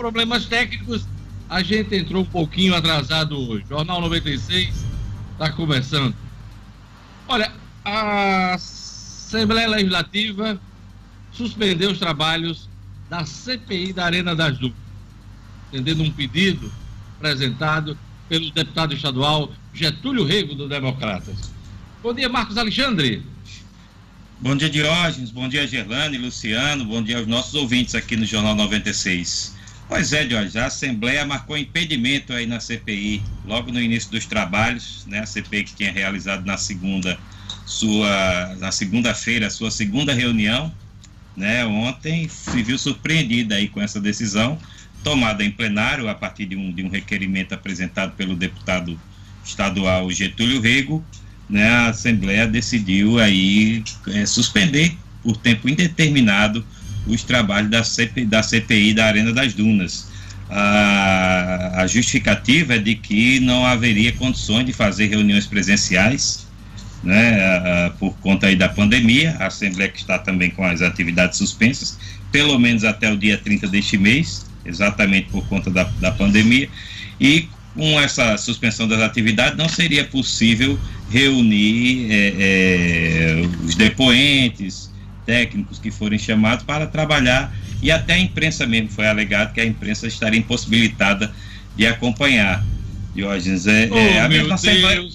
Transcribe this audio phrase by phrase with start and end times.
[0.00, 1.04] problemas técnicos,
[1.46, 3.66] a gente entrou um pouquinho atrasado hoje.
[3.68, 4.70] Jornal 96
[5.32, 6.14] está começando.
[7.28, 7.52] Olha,
[7.84, 10.58] a Assembleia Legislativa
[11.30, 12.66] suspendeu os trabalhos
[13.10, 14.80] da CPI da Arena das Dúvidas,
[15.68, 16.72] atendendo um pedido
[17.18, 21.52] apresentado pelo deputado estadual Getúlio Rego, do Democratas.
[22.02, 23.22] Bom dia, Marcos Alexandre.
[24.40, 25.30] Bom dia, Diógenes.
[25.30, 26.86] Bom dia, Gerlane, Luciano.
[26.86, 29.59] Bom dia aos nossos ouvintes aqui no Jornal 96.
[29.90, 35.04] Pois é, Diógenes, a Assembleia marcou impedimento aí na CPI, logo no início dos trabalhos,
[35.08, 35.18] né?
[35.18, 37.18] A CPI que tinha realizado na segunda,
[37.66, 40.72] sua, na segunda-feira, sua segunda reunião,
[41.36, 41.66] né?
[41.66, 44.56] Ontem se viu surpreendida aí com essa decisão,
[45.02, 48.98] tomada em plenário a partir de um, de um requerimento apresentado pelo deputado
[49.44, 51.04] estadual Getúlio Rego,
[51.48, 56.64] né, a Assembleia decidiu aí é, suspender por tempo indeterminado
[57.06, 60.08] os trabalhos da, CPI da, CPI da Arena das Dunas.
[60.48, 66.46] A, a justificativa é de que não haveria condições de fazer reuniões presenciais,
[67.02, 71.38] né, a, por conta aí da pandemia, a Assembleia que está também com as atividades
[71.38, 71.98] suspensas,
[72.32, 76.68] pelo menos até o dia 30 deste mês, exatamente por conta da, da pandemia,
[77.20, 80.78] e com essa suspensão das atividades não seria possível
[81.10, 84.89] reunir é, é, os depoentes,
[85.30, 89.64] técnicos que forem chamados para trabalhar e até a imprensa mesmo foi alegado que a
[89.64, 91.32] imprensa estaria impossibilitada
[91.76, 92.64] de acompanhar.
[93.14, 95.08] Diógenes, é, oh, é a meu Deus, Assembleia...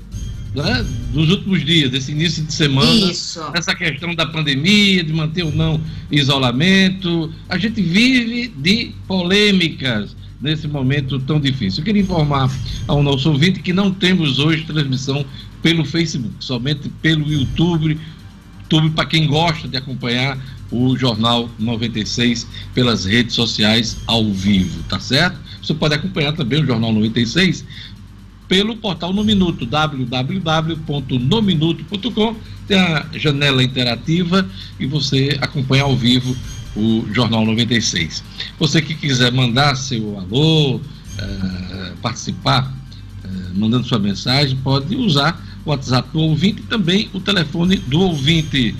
[0.56, 3.42] né, dos últimos dias, desse início de semana, Isso.
[3.54, 7.32] essa questão da pandemia, de manter ou não isolamento.
[7.50, 11.82] A gente vive de polêmicas nesse momento tão difícil.
[11.82, 12.50] Eu queria informar
[12.88, 15.26] ao nosso ouvinte que não temos hoje transmissão
[15.66, 18.00] pelo Facebook, somente pelo YouTube,
[18.62, 20.38] YouTube para quem gosta de acompanhar
[20.70, 22.46] o Jornal 96
[22.76, 25.40] pelas redes sociais ao vivo, tá certo?
[25.60, 27.66] Você pode acompanhar também o Jornal 96
[28.48, 32.36] pelo portal No Minuto, www.nominuto.com.
[32.68, 34.48] Tem a janela interativa
[34.80, 36.38] e você acompanha ao vivo
[36.76, 38.24] o Jornal 96.
[38.60, 40.80] Você que quiser mandar seu alô,
[41.18, 42.72] eh, participar,
[43.24, 48.76] eh, mandando sua mensagem, pode usar WhatsApp do ouvinte e também o telefone do ouvinte.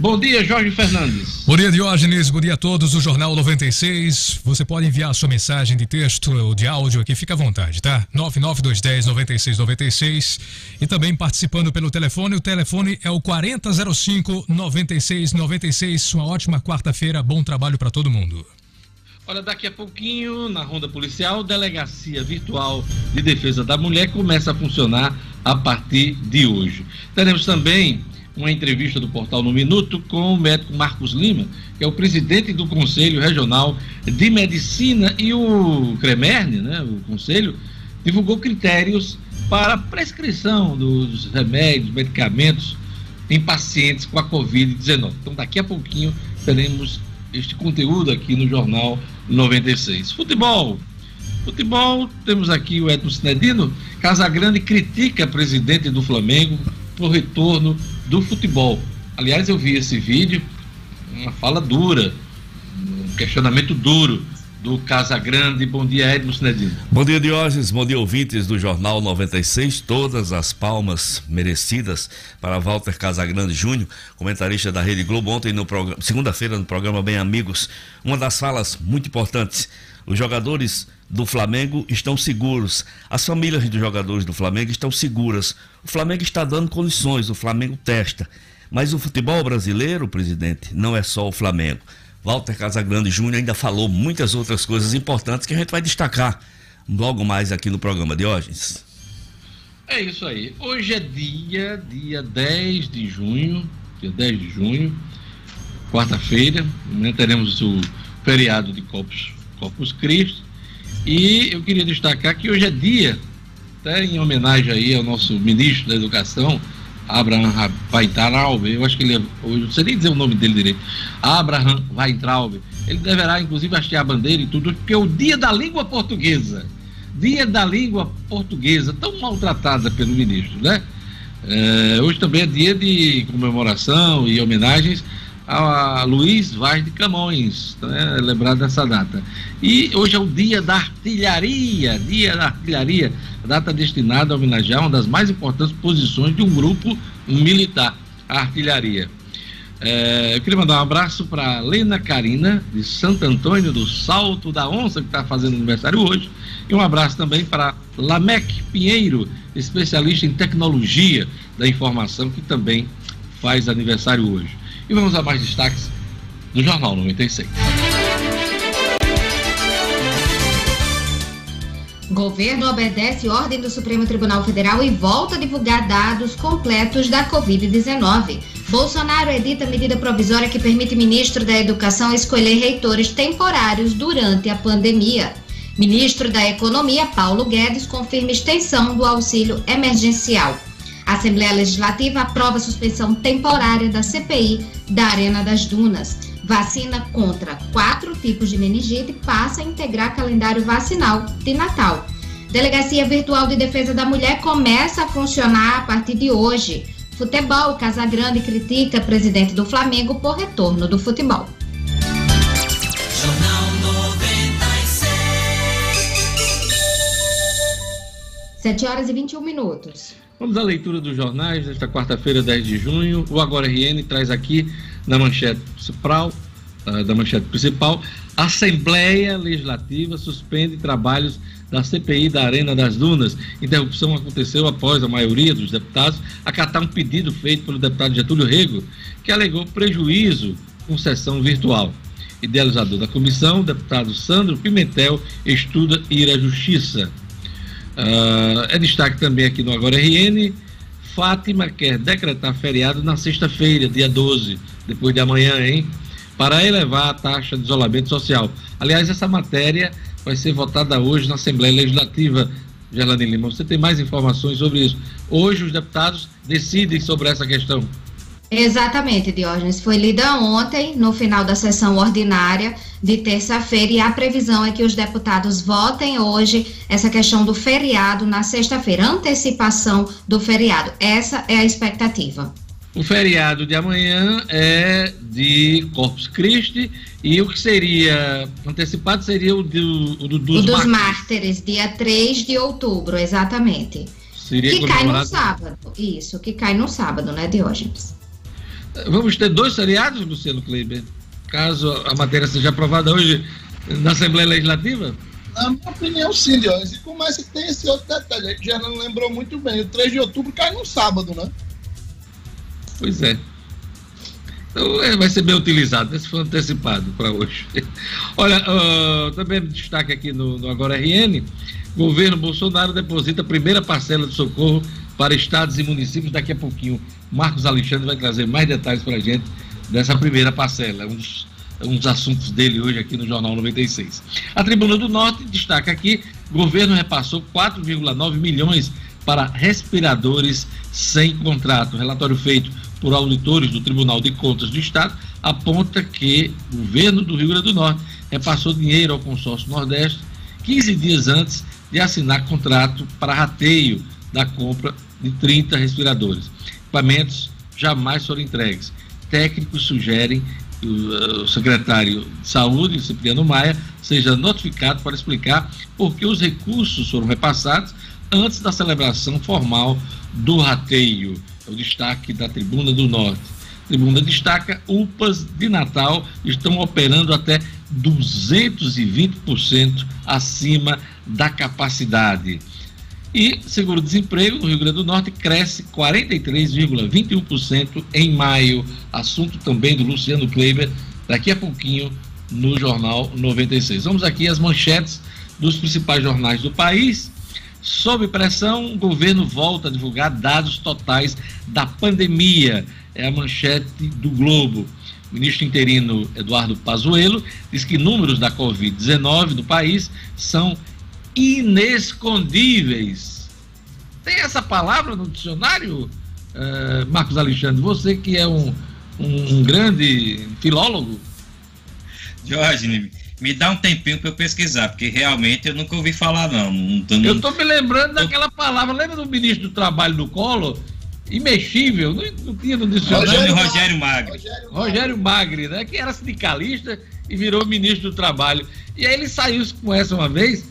[0.00, 1.44] Bom dia, Jorge Fernandes.
[1.46, 2.30] Bom dia, Diógenes.
[2.30, 4.40] Bom dia a todos do Jornal 96.
[4.42, 8.08] Você pode enviar sua mensagem de texto ou de áudio aqui, fica à vontade, tá?
[8.14, 10.40] 99210 9696.
[10.80, 16.14] E também participando pelo telefone, o telefone é o 4005 9696.
[16.14, 18.42] Uma ótima quarta-feira, bom trabalho para todo mundo.
[19.30, 22.84] Olha, daqui a pouquinho, na Ronda Policial, Delegacia Virtual
[23.14, 26.84] de Defesa da Mulher começa a funcionar a partir de hoje.
[27.14, 28.00] Teremos também
[28.36, 31.46] uma entrevista do portal No Minuto com o médico Marcos Lima,
[31.78, 37.54] que é o presidente do Conselho Regional de Medicina e o CREMERNE, né, o conselho,
[38.04, 39.16] divulgou critérios
[39.48, 42.76] para prescrição dos remédios, medicamentos
[43.30, 45.12] em pacientes com a Covid-19.
[45.22, 46.12] Então, daqui a pouquinho
[46.44, 46.98] teremos
[47.32, 50.12] este conteúdo aqui no Jornal 96.
[50.12, 50.78] Futebol.
[51.44, 53.72] Futebol, temos aqui o Edson Cinedino.
[54.00, 56.58] Casagrande critica presidente do Flamengo
[56.96, 58.80] por retorno do futebol.
[59.16, 60.42] Aliás, eu vi esse vídeo
[61.14, 62.12] uma fala dura,
[62.78, 64.22] um questionamento duro
[64.62, 65.64] do Casa Grande.
[65.64, 66.76] Bom dia, Edmo Sinedino.
[66.90, 67.70] Bom dia, Diógenes.
[67.70, 69.80] Bom dia, ouvintes do Jornal 96.
[69.80, 76.00] Todas as palmas merecidas para Walter Casagrande Júnior, comentarista da Rede Globo, ontem no programa,
[76.00, 77.68] segunda-feira no programa Bem Amigos.
[78.04, 79.68] Uma das falas muito importantes.
[80.06, 82.84] Os jogadores do Flamengo estão seguros.
[83.08, 85.54] As famílias dos jogadores do Flamengo estão seguras.
[85.82, 88.28] O Flamengo está dando condições, o Flamengo testa.
[88.70, 91.80] Mas o futebol brasileiro, presidente, não é só o Flamengo.
[92.22, 96.38] Walter Casagrande Júnior ainda falou muitas outras coisas importantes que a gente vai destacar
[96.88, 98.50] logo mais aqui no programa de hoje.
[99.86, 100.54] É isso aí.
[100.58, 103.68] Hoje é dia, dia 10 de junho,
[104.00, 104.96] dia 10 de junho,
[105.90, 107.80] quarta-feira, né, teremos o
[108.22, 110.42] feriado de Corpus, Corpus Christi.
[111.06, 113.18] E eu queria destacar que hoje é dia,
[113.80, 116.60] até em homenagem aí ao nosso ministro da Educação,
[117.10, 120.54] Abraham Weintraub, eu acho que ele, é, eu não sei nem dizer o nome dele
[120.54, 120.78] direito,
[121.22, 122.54] Abraham Weintraub,
[122.86, 126.66] ele deverá inclusive hastear a bandeira e tudo, porque é o dia da língua portuguesa,
[127.14, 130.82] dia da língua portuguesa, tão maltratada pelo ministro, né?
[131.46, 135.02] É, hoje também é dia de comemoração e homenagens
[135.50, 139.20] a Luiz Vaz de Camões, né, lembrado dessa data.
[139.60, 143.12] E hoje é o dia da artilharia, dia da artilharia,
[143.44, 149.10] data destinada a homenagear uma das mais importantes posições de um grupo militar, a artilharia.
[149.80, 154.68] É, eu queria mandar um abraço para Lena Carina, de Santo Antônio do Salto da
[154.68, 156.30] Onça, que está fazendo aniversário hoje,
[156.68, 159.26] e um abraço também para Lamec Pinheiro,
[159.56, 161.26] especialista em tecnologia
[161.58, 162.86] da informação, que também
[163.40, 164.59] faz aniversário hoje.
[164.90, 165.88] E vamos a mais destaques
[166.52, 167.48] do Jornal 96.
[172.10, 178.40] Governo obedece ordem do Supremo Tribunal Federal e volta a divulgar dados completos da Covid-19.
[178.68, 185.32] Bolsonaro edita medida provisória que permite ministro da Educação escolher reitores temporários durante a pandemia.
[185.78, 190.58] Ministro da Economia, Paulo Guedes, confirma extensão do auxílio emergencial.
[191.10, 196.16] A Assembleia Legislativa aprova a suspensão temporária da CPI da Arena das Dunas.
[196.44, 202.06] Vacina contra quatro tipos de meningite passa a integrar calendário vacinal de Natal.
[202.52, 206.86] Delegacia Virtual de Defesa da Mulher começa a funcionar a partir de hoje.
[207.18, 211.48] Futebol, Casagrande critica presidente do Flamengo por retorno do futebol.
[213.20, 215.00] Jornal 96.
[218.62, 220.29] 7 horas e 21 minutos.
[220.40, 223.26] Vamos à leitura dos jornais desta quarta-feira, 10 de junho.
[223.28, 224.72] O Agora RN traz aqui
[225.06, 226.32] na manchete principal,
[226.86, 228.00] uh, da manchete principal,
[228.34, 231.38] Assembleia Legislativa suspende trabalhos
[231.70, 233.36] da CPI da Arena das Dunas.
[233.60, 238.82] Interrupção aconteceu após a maioria dos deputados acatar um pedido feito pelo deputado Getúlio Rego,
[239.22, 240.54] que alegou prejuízo
[240.86, 241.92] com sessão virtual.
[242.40, 247.10] Idealizador da comissão, deputado Sandro Pimentel estuda ir à justiça.
[247.96, 250.52] Uh, é destaque também aqui no Agora RN.
[251.14, 255.86] Fátima quer decretar feriado na sexta-feira, dia 12, depois de amanhã, hein?
[256.38, 258.50] Para elevar a taxa de isolamento social.
[258.78, 259.90] Aliás, essa matéria
[260.24, 262.50] vai ser votada hoje na Assembleia Legislativa.
[262.92, 264.96] Gerlane Lima, você tem mais informações sobre isso?
[265.28, 267.84] Hoje os deputados decidem sobre essa questão.
[268.50, 269.80] Exatamente, Diógenes.
[269.80, 274.82] Foi lida ontem, no final da sessão ordinária de terça-feira, e a previsão é que
[274.82, 280.92] os deputados votem hoje essa questão do feriado na sexta-feira, antecipação do feriado.
[280.98, 282.52] Essa é a expectativa.
[282.92, 286.90] O feriado de amanhã é de Corpus Christi
[287.22, 291.62] e o que seria antecipado seria o, do, o do, dos, o dos mártires.
[291.64, 294.06] dia 3 de outubro, exatamente.
[294.34, 295.78] Seria que cai no sábado.
[295.96, 298.18] Isso, que cai no sábado, né, Diógenes?
[299.06, 301.02] Vamos ter dois feriados, Luciano Kleiber,
[301.48, 303.44] caso a matéria seja aprovada hoje
[303.88, 305.14] na Assembleia Legislativa?
[305.54, 306.92] Na minha opinião, sim, Dionis.
[306.92, 309.80] E começa que tem esse outro detalhe, a gente já não lembrou muito bem.
[309.80, 311.50] O 3 de outubro cai no sábado, né?
[312.98, 313.38] Pois é.
[314.70, 317.66] Então é, vai ser bem utilizado, esse foi antecipado para hoje.
[318.36, 321.42] Olha, uh, também destaque aqui no, no Agora RN:
[321.96, 324.82] governo Bolsonaro deposita a primeira parcela de socorro
[325.18, 327.00] para estados e municípios daqui a pouquinho.
[327.30, 329.44] Marcos Alexandre vai trazer mais detalhes para a gente
[329.88, 331.46] dessa primeira parcela, um dos,
[331.82, 334.22] um dos assuntos dele hoje aqui no Jornal 96.
[334.54, 338.92] A Tribuna do Norte destaca aqui: governo repassou 4,9 milhões
[339.24, 341.96] para respiradores sem contrato.
[341.96, 342.70] relatório feito
[343.00, 347.64] por auditores do Tribunal de Contas do Estado aponta que o governo do Rio Grande
[347.64, 350.20] do Norte repassou dinheiro ao consórcio Nordeste
[350.64, 356.50] 15 dias antes de assinar contrato para rateio da compra de 30 respiradores.
[356.90, 358.92] Equipamentos jamais foram entregues.
[359.30, 360.42] Técnicos sugerem
[360.82, 367.28] o secretário de Saúde, Cipriano Maia, seja notificado para explicar por que os recursos foram
[367.28, 367.94] repassados
[368.32, 369.96] antes da celebração formal
[370.32, 371.40] do rateio.
[371.68, 373.40] É o destaque da Tribuna do Norte.
[373.84, 377.60] A Tribuna destaca: UPAs de Natal estão operando até
[378.00, 382.58] 220% acima da capacidade.
[383.32, 388.84] E seguro-desemprego no Rio Grande do Norte cresce 43,21% em maio.
[389.12, 390.90] Assunto também do Luciano Kleiber,
[391.28, 392.12] daqui a pouquinho
[392.50, 394.04] no Jornal 96.
[394.04, 395.20] Vamos aqui às manchetes
[395.60, 397.30] dos principais jornais do país.
[397.80, 401.36] Sob pressão, o governo volta a divulgar dados totais
[401.68, 402.84] da pandemia.
[403.14, 404.84] É a manchete do Globo.
[405.30, 410.76] O ministro interino Eduardo Pazuello diz que números da Covid-19 no país são
[411.34, 413.48] inescondíveis.
[414.24, 416.10] Tem essa palavra no dicionário,
[416.54, 417.80] uh, Marcos Alexandre?
[417.80, 418.74] Você que é um,
[419.18, 421.18] um, um grande filólogo.
[422.44, 423.10] Jorge,
[423.40, 426.72] me dá um tempinho para eu pesquisar, porque realmente eu nunca ouvi falar, não.
[426.72, 428.94] não, não eu estou me lembrando daquela palavra.
[428.94, 430.78] Lembra do ministro do Trabalho do Collor?
[431.30, 433.30] Imexível, não, não tinha no dicionário.
[433.30, 434.32] Rogério, Rogério Magri.
[434.32, 435.84] Rogério, Rogério Magri, né?
[435.84, 438.66] Que era sindicalista e virou ministro do Trabalho.
[438.96, 440.64] E aí ele saiu com essa uma vez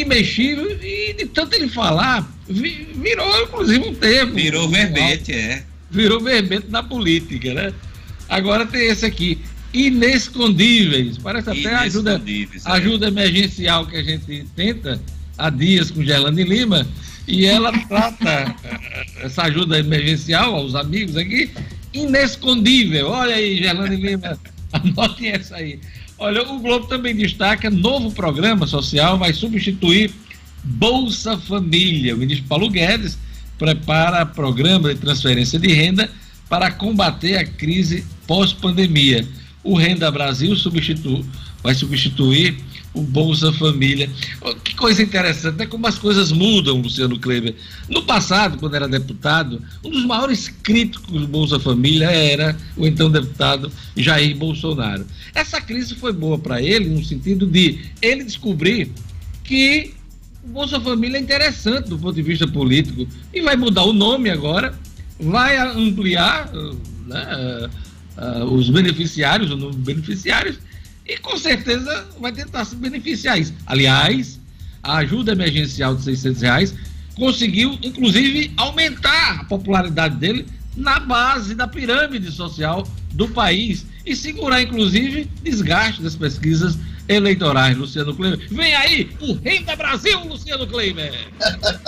[0.00, 4.34] imexível, e de tanto ele falar, virou inclusive um termo.
[4.34, 5.64] Virou verbete, é.
[5.90, 7.72] Virou verbete na política, né?
[8.28, 9.38] Agora tem esse aqui,
[9.74, 11.18] inescondíveis.
[11.18, 12.72] Parece até ajuda, é.
[12.72, 15.00] ajuda emergencial que a gente tenta
[15.36, 16.86] há dias com Gerlane Lima,
[17.26, 18.54] e ela trata
[19.20, 21.50] essa ajuda emergencial aos amigos aqui,
[21.92, 23.08] inescondível.
[23.08, 24.38] Olha aí, Gerlane Lima,
[24.72, 25.78] anotem essa aí.
[26.22, 30.12] Olha, o Globo também destaca novo programa social vai substituir
[30.62, 32.14] Bolsa Família.
[32.14, 33.18] O ministro Paulo Guedes
[33.58, 36.08] prepara programa de transferência de renda
[36.48, 39.26] para combater a crise pós-pandemia.
[39.64, 41.24] O Renda Brasil substitui,
[41.60, 42.56] vai substituir
[42.94, 44.10] o Bolsa Família.
[44.62, 47.54] Que coisa interessante, é como as coisas mudam, Luciano Kleber.
[47.88, 53.10] No passado, quando era deputado, um dos maiores críticos do Bolsa Família era o então
[53.10, 55.06] deputado Jair Bolsonaro.
[55.34, 58.90] Essa crise foi boa para ele, no sentido de ele descobrir
[59.44, 59.94] que
[60.44, 64.28] o Bolsa Família é interessante do ponto de vista político e vai mudar o nome
[64.28, 64.74] agora,
[65.18, 66.50] vai ampliar
[67.06, 67.68] né,
[68.18, 70.58] uh, uh, os beneficiários, o número de beneficiários
[71.06, 73.54] e com certeza vai tentar se beneficiar isso.
[73.66, 74.38] Aliás,
[74.82, 76.74] a ajuda emergencial de 600 reais
[77.14, 84.62] conseguiu, inclusive, aumentar a popularidade dele na base da pirâmide social do país e segurar,
[84.62, 88.48] inclusive, desgaste das pesquisas eleitorais, Luciano Kleiber.
[88.50, 91.12] Vem aí o Renda Brasil, Luciano Kleiber.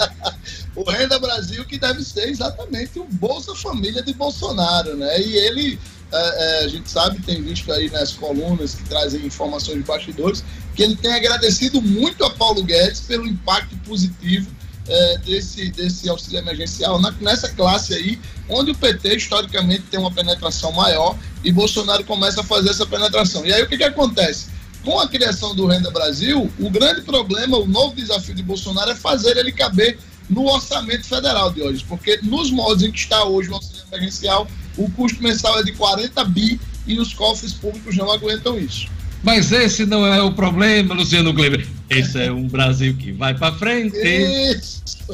[0.75, 5.21] o Renda Brasil que deve ser exatamente o Bolsa Família de Bolsonaro, né?
[5.21, 5.79] E ele
[6.13, 10.97] a gente sabe, tem visto aí nas colunas que trazem informações de bastidores, que ele
[10.97, 14.51] tem agradecido muito a Paulo Guedes pelo impacto positivo
[14.87, 20.73] é, desse, desse auxílio emergencial nessa classe aí, onde o PT historicamente tem uma penetração
[20.73, 23.45] maior e Bolsonaro começa a fazer essa penetração.
[23.47, 24.49] E aí o que, que acontece?
[24.85, 28.95] Com a criação do Renda Brasil, o grande problema, o novo desafio de Bolsonaro é
[28.95, 33.49] fazer ele caber no orçamento federal de hoje, porque nos moldes em que está hoje
[33.51, 38.11] o auxílio emergencial, o custo mensal é de 40 bi e os cofres públicos não
[38.11, 38.89] aguentam isso.
[39.25, 41.67] Mas esse não é o problema, Luciano Kleber.
[41.89, 43.97] Esse é um Brasil que vai para frente.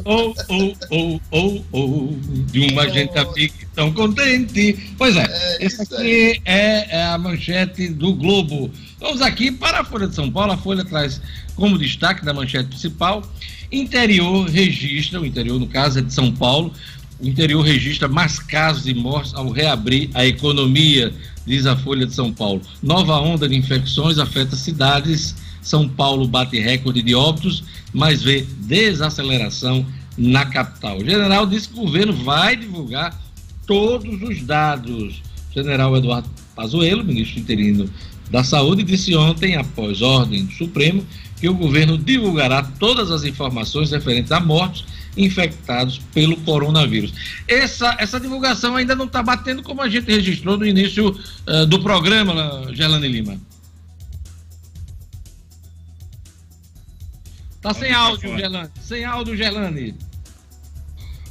[0.05, 2.09] Oh, oh, oh, oh, oh.
[2.51, 2.89] De uma oh.
[2.89, 4.93] gente fica tão contente.
[4.99, 8.69] Pois é, é esse aqui é, é, a manchete do Globo.
[8.99, 10.53] Vamos aqui para a Folha de São Paulo.
[10.53, 11.21] A Folha traz
[11.55, 13.23] como destaque da manchete principal:
[13.71, 16.73] interior registra, o interior no caso é de São Paulo,
[17.21, 21.13] o interior registra mais casos e mortes ao reabrir a economia,
[21.47, 22.63] diz a Folha de São Paulo.
[22.83, 25.35] Nova onda de infecções afeta cidades.
[25.61, 29.85] São Paulo bate recorde de óbitos, mas vê desaceleração
[30.17, 30.99] na capital.
[30.99, 33.19] O general disse que o governo vai divulgar
[33.67, 35.23] todos os dados.
[35.51, 37.91] O general Eduardo Pazuello, ministro interino
[38.31, 41.05] da Saúde, disse ontem, após ordem do Supremo,
[41.39, 44.85] que o governo divulgará todas as informações referentes a mortes
[45.17, 47.13] infectados pelo coronavírus.
[47.47, 51.83] Essa, essa divulgação ainda não está batendo como a gente registrou no início uh, do
[51.83, 53.41] programa, Gelane Lima.
[57.61, 58.71] Tá sem áudio, Gelane.
[58.81, 59.95] Sem áudio, Gelane.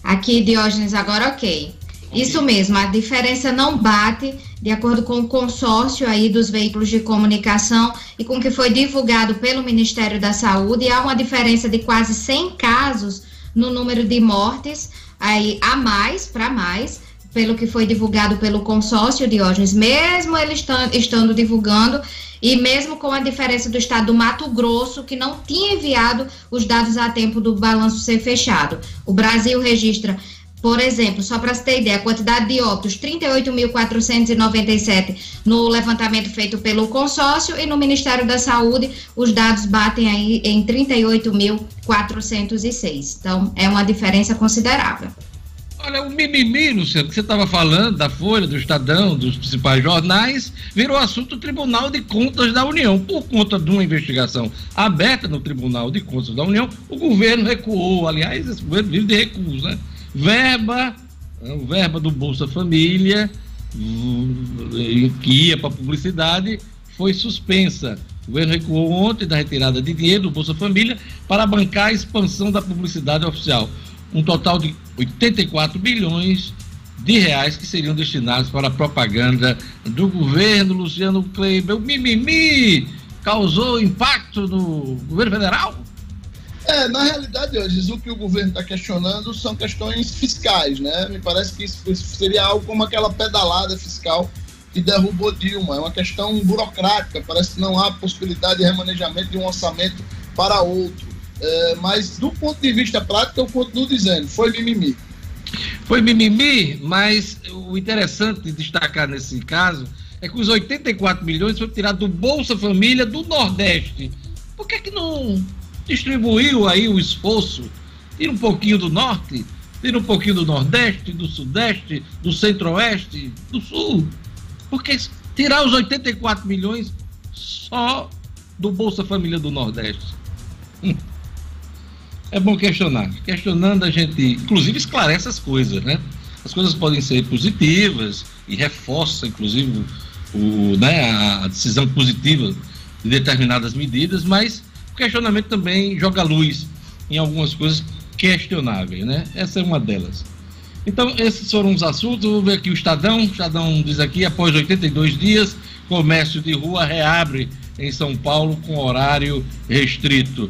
[0.03, 1.73] Aqui, Diógenes, agora ok.
[2.13, 6.99] Isso mesmo, a diferença não bate de acordo com o consórcio aí dos veículos de
[6.99, 11.79] comunicação e com o que foi divulgado pelo Ministério da Saúde, há uma diferença de
[11.79, 17.01] quase 100 casos no número de mortes, aí a mais, para mais,
[17.33, 22.01] pelo que foi divulgado pelo consórcio Diógenes, mesmo ele estando, estando divulgando
[22.41, 26.65] e mesmo com a diferença do estado do Mato Grosso, que não tinha enviado os
[26.65, 28.79] dados a tempo do balanço ser fechado.
[29.05, 30.17] O Brasil registra
[30.61, 36.57] por exemplo, só para você ter ideia, a quantidade de óbitos, 38.497 no levantamento feito
[36.57, 43.19] pelo consórcio e no Ministério da Saúde, os dados batem aí em 38.406.
[43.19, 45.09] Então, é uma diferença considerável.
[45.81, 50.51] Olha, o mimimi, Luciano, que você estava falando, da Folha, do Estadão, dos principais jornais,
[50.75, 52.99] virou assunto do Tribunal de Contas da União.
[52.99, 58.09] Por conta de uma investigação aberta no Tribunal de Contas da União, o governo recuou.
[58.09, 59.79] Aliás, esse governo vive de recuos, né?
[60.13, 60.95] Verba,
[61.67, 63.29] verba do Bolsa Família,
[65.21, 66.59] que ia para publicidade,
[66.97, 67.97] foi suspensa.
[68.27, 72.51] O governo recuou ontem da retirada de dinheiro do Bolsa Família para bancar a expansão
[72.51, 73.69] da publicidade oficial.
[74.13, 76.53] Um total de 84 bilhões
[76.99, 81.77] de reais que seriam destinados para a propaganda do governo Luciano Kleber.
[81.77, 82.87] O mimimi
[83.23, 85.83] causou impacto no governo federal?
[86.65, 91.07] É, na realidade, hoje, o que o governo está questionando são questões fiscais, né?
[91.09, 91.81] Me parece que isso
[92.15, 94.29] seria algo como aquela pedalada fiscal
[94.71, 95.75] que derrubou Dilma.
[95.75, 100.03] É uma questão burocrática, parece que não há possibilidade de remanejamento de um orçamento
[100.35, 101.07] para outro.
[101.41, 104.95] É, mas, do ponto de vista prático, eu continuo dizendo, foi mimimi.
[105.85, 109.87] Foi mimimi, mas o interessante de destacar nesse caso
[110.21, 114.11] é que os 84 milhões foram tirados do Bolsa Família do Nordeste.
[114.55, 115.43] Por que, que não
[115.89, 117.63] distribuiu aí o esforço,
[118.17, 119.43] tira um pouquinho do norte,
[119.81, 124.07] tira um pouquinho do nordeste, do sudeste, do centro-oeste, do sul.
[124.69, 124.97] Porque
[125.35, 126.93] tirar os 84 milhões
[127.33, 128.09] só
[128.57, 130.13] do Bolsa Família do Nordeste.
[130.83, 130.95] Hum.
[132.31, 133.09] É bom questionar.
[133.25, 135.99] Questionando a gente, inclusive, esclarece as coisas, né?
[136.45, 139.83] As coisas podem ser positivas e reforça, inclusive,
[140.33, 142.53] o, né, a decisão positiva
[143.03, 144.63] de determinadas medidas, mas
[144.99, 146.67] questionamento também joga luz
[147.09, 147.83] em algumas coisas
[148.17, 149.23] questionáveis, né?
[149.33, 150.23] Essa é uma delas.
[150.85, 152.29] Então, esses foram os assuntos.
[152.29, 153.19] Vou ver aqui o Estadão.
[153.19, 155.55] O Estadão diz aqui: após 82 dias,
[155.87, 160.49] comércio de rua reabre em São Paulo com horário restrito.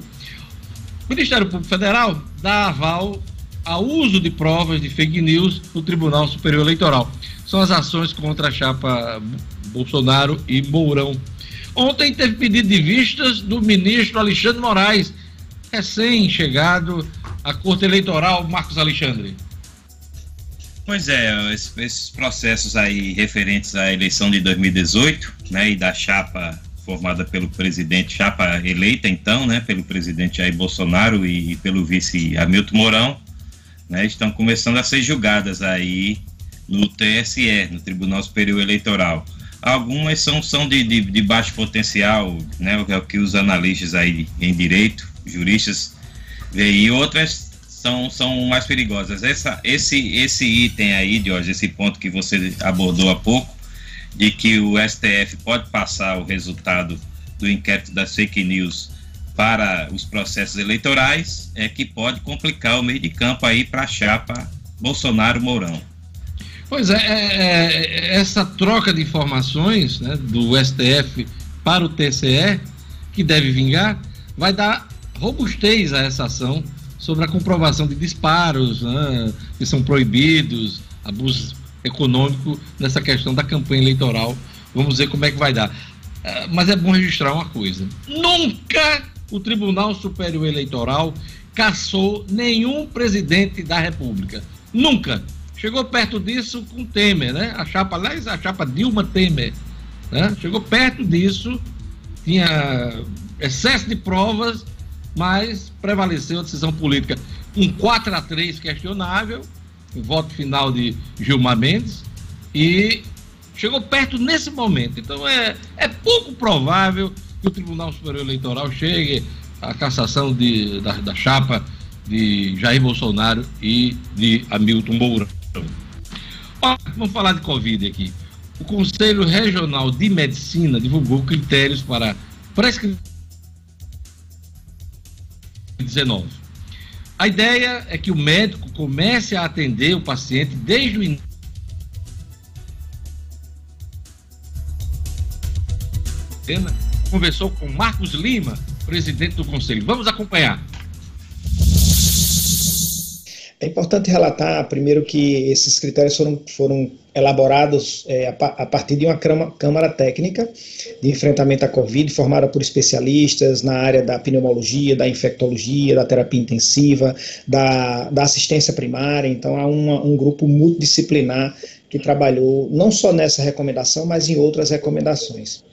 [1.05, 3.21] O Ministério Público Federal dá aval
[3.65, 7.12] ao uso de provas de fake news no Tribunal Superior Eleitoral.
[7.45, 9.21] São as ações contra a chapa
[9.67, 11.15] Bolsonaro e Mourão.
[11.75, 15.13] Ontem teve pedido de vistas do ministro Alexandre Moraes,
[15.71, 17.08] recém-chegado
[17.43, 19.36] à Corte Eleitoral, Marcos Alexandre.
[20.86, 27.23] Pois é, esses processos aí referentes à eleição de 2018, né, e da chapa formada
[27.23, 33.21] pelo presidente, chapa eleita então, né, pelo presidente Jair Bolsonaro e, pelo vice Hamilton Mourão,
[33.88, 36.17] né, estão começando a ser julgadas aí
[36.67, 39.23] no TSE, no Tribunal Superior Eleitoral.
[39.62, 44.28] Algumas são, são de, de, de baixo potencial, né, é o que os analistas aí
[44.39, 45.95] em direito, juristas,
[46.52, 49.24] veem, e outras são, são mais perigosas.
[49.24, 53.58] Essa, esse, esse item aí, Jorge, esse ponto que você abordou há pouco,
[54.15, 57.00] de que o STF pode passar o resultado
[57.38, 58.91] do inquérito das fake news
[59.36, 63.88] para os processos eleitorais, é que pode complicar o meio de campo aí para a
[63.88, 64.50] chapa
[64.82, 65.82] Bolsonaro-Mourão.
[66.69, 71.25] Pois é, é, é, essa troca de informações né, do STF
[71.63, 72.60] para o TCE,
[73.12, 73.99] que deve vingar,
[74.38, 76.63] vai dar robustez a essa ação
[76.99, 83.82] sobre a comprovação de disparos né, que são proibidos, abuso econômico nessa questão da campanha
[83.82, 84.38] eleitoral.
[84.75, 85.75] Vamos ver como é que vai dar.
[86.23, 91.13] É, mas é bom registrar uma coisa: nunca o Tribunal Superior Eleitoral
[91.55, 94.43] caçou nenhum presidente da República.
[94.71, 95.23] Nunca.
[95.60, 97.54] Chegou perto disso com Temer, né?
[97.58, 99.54] A chapa, aliás, a chapa Dilma Temer,
[100.10, 100.34] né?
[100.39, 101.60] Chegou perto disso,
[102.24, 103.02] tinha
[103.41, 104.65] excesso de provas,
[105.17, 107.17] mas prevaleceu a decisão política.
[107.58, 109.41] Um 4 a 3 questionável,
[109.93, 112.06] o voto final de Gilmar Mendes,
[112.56, 113.04] e
[113.54, 114.98] chegou perto nesse momento.
[114.98, 119.26] Então é, é pouco provável que o Tribunal Superior Eleitoral chegue
[119.62, 121.65] à cassação de, da, da chapa
[122.08, 125.38] de Jair Bolsonaro e de Hamilton Mourão.
[126.62, 128.13] Ó, vamos falar de Covid aqui.
[128.59, 132.15] O Conselho Regional de Medicina divulgou critérios para
[132.53, 132.99] prescrição
[135.77, 136.27] 19.
[137.17, 141.29] A ideia é que o médico comece a atender o paciente desde o início.
[147.12, 149.85] Conversou com Marcos Lima, presidente do conselho.
[149.85, 150.62] Vamos acompanhar.
[153.62, 159.06] É importante relatar, primeiro, que esses critérios foram, foram elaborados é, a, a, partir de
[159.06, 160.50] uma câmara, câmara, técnica
[161.02, 166.39] de enfrentamento à Covid, formada por especialistas na área da pneumologia, da infectologia, da terapia
[166.39, 167.13] intensiva,
[167.45, 169.28] da, da assistência primária.
[169.28, 171.54] Então, há uma, um grupo multidisciplinar
[171.89, 175.65] que trabalhou não só nessa recomendação, mas em outras recomendações.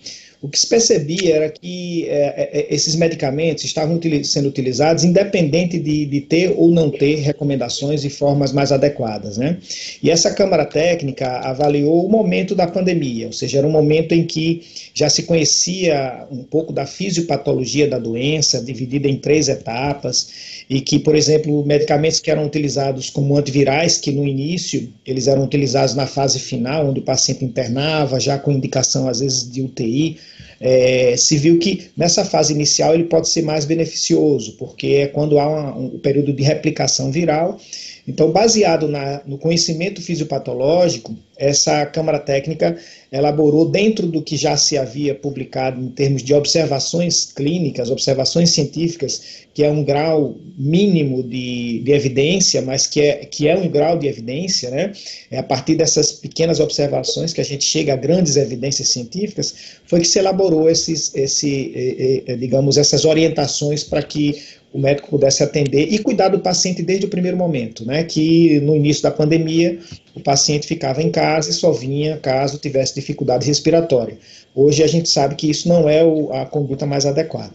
[0.43, 5.79] O que se percebia era que é, é, é esses medicamentos estavam sendo utilizados independente
[5.79, 9.39] de, de, ter ou não ter recomendações e formas mais adequadas.
[9.39, 9.57] Né?
[10.03, 14.25] E essa Câmara Técnica avaliou o momento da pandemia, ou seja, era um momento em
[14.25, 20.81] que já se conhecia um pouco da fisiopatologia da doença, dividida em três etapas, e
[20.81, 25.95] que, por exemplo, medicamentos que eram utilizados como antivirais, que no início eles eram utilizados
[25.95, 30.19] na fase final, onde o paciente internava, já com indicação às vezes de UTI,
[30.61, 35.39] é, se viu que nessa fase inicial ele pode ser mais beneficioso, porque é quando
[35.39, 37.61] há uma, um período de replicação viral
[38.07, 42.77] então, baseado na, no conhecimento fisiopatológico, essa Câmara Técnica
[43.13, 49.45] elaborou, dentro do que já se havia publicado em termos de observações clínicas, observações científicas,
[49.53, 53.99] que é um grau mínimo de, de evidência, mas que é, que é um grau
[53.99, 54.93] de evidência, né?
[55.31, 60.01] É a partir dessas pequenas observações que a gente chega a grandes evidências científicas, foi
[60.01, 64.43] que se elaborou esses, esse, digamos, essas orientações para que
[64.77, 68.05] o médico pudesse atender e cuidar do paciente desde o primeiro momento, né?
[68.05, 69.79] Que no início da pandemia
[70.15, 74.19] o paciente ficava em casa e só vinha caso tivesse dificuldade respiratória.
[74.55, 77.53] Hoje a gente sabe que isso não é o, a conduta mais adequada.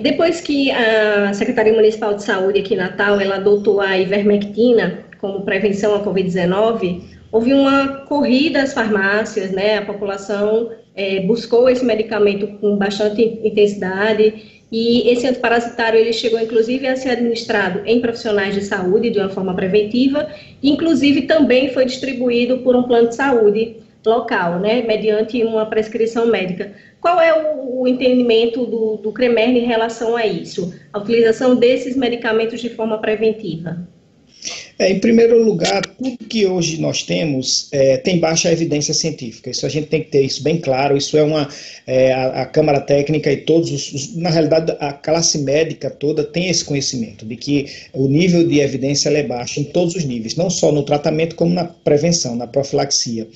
[0.00, 5.42] Depois que a Secretaria Municipal de Saúde aqui em Natal ela adotou a ivermectina como
[5.42, 7.00] prevenção à Covid-19,
[7.30, 9.78] houve uma corrida às farmácias, né?
[9.78, 16.86] A população é, buscou esse medicamento com bastante intensidade e esse antiparasitário ele chegou inclusive
[16.86, 20.28] a ser administrado em profissionais de saúde de uma forma preventiva,
[20.62, 26.72] inclusive também foi distribuído por um plano de saúde local, né, mediante uma prescrição médica.
[27.00, 30.74] Qual é o, o entendimento do, do CREMER em relação a isso?
[30.92, 33.88] A utilização desses medicamentos de forma preventiva?
[34.78, 39.48] É, em primeiro lugar, tudo que hoje nós temos é, tem baixa evidência científica.
[39.48, 40.96] Isso a gente tem que ter isso bem claro.
[40.96, 41.48] Isso é uma
[41.86, 46.22] é, a, a, Câmara Técnica e todos os, os, na realidade a classe médica toda
[46.22, 50.36] tem esse conhecimento de que o nível de evidência é baixo em todos os níveis,
[50.36, 53.26] não só no tratamento como na prevenção, na profilaxia.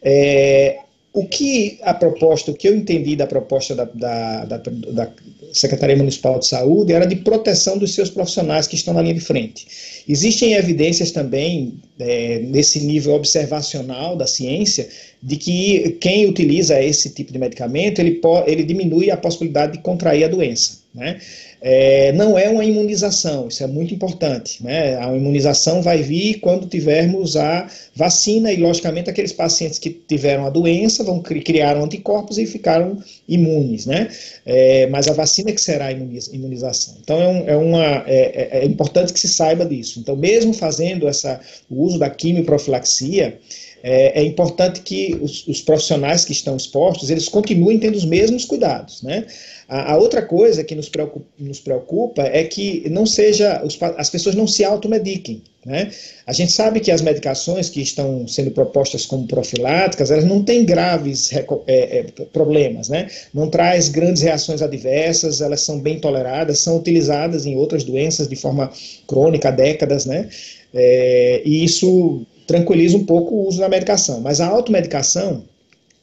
[0.00, 0.78] É,
[1.12, 5.10] o que a proposta, o que eu entendi da proposta da, da, da, da,
[5.54, 9.20] Secretaria Municipal de Saúde era de proteção dos seus profissionais que estão na linha de
[9.20, 9.66] frente.
[10.08, 14.88] Existem evidências também, é, nesse nível observacional da ciência,
[15.22, 20.24] de que quem utiliza esse tipo de medicamento, ele, ele diminui a possibilidade de contrair
[20.24, 20.82] a doença.
[20.94, 21.20] Né?
[21.66, 24.62] É, não é uma imunização, isso é muito importante.
[24.62, 24.98] Né?
[24.98, 30.50] A imunização vai vir quando tivermos a vacina, e logicamente aqueles pacientes que tiveram a
[30.50, 33.86] doença vão criar anticorpos e ficaram imunes.
[33.86, 34.10] Né?
[34.44, 36.96] É, mas a vacina que será a imunização.
[37.02, 39.98] Então é, um, é uma, é, é, é, importante que se saiba disso.
[39.98, 43.38] Então, mesmo fazendo essa, o uso da quimioprofilaxia,
[43.86, 48.46] é, é importante que os, os, profissionais que estão expostos, eles continuem tendo os mesmos
[48.46, 49.26] cuidados, né?
[49.68, 54.08] A, a outra coisa que nos preocupa, nos preocupa é que não seja, os, as
[54.08, 55.90] pessoas não se automediquem, né?
[56.26, 60.64] A gente sabe que as medicações que estão sendo propostas como profiláticas, elas não têm
[60.64, 63.10] graves é, é, problemas, né?
[63.34, 68.36] Não traz grandes reações adversas, elas são bem toleradas, são utilizadas em outras doenças de
[68.36, 68.72] forma
[69.06, 70.26] crônica há décadas, né?
[70.72, 74.20] É, e isso tranquiliza um pouco o uso da medicação.
[74.20, 75.44] Mas a automedicação,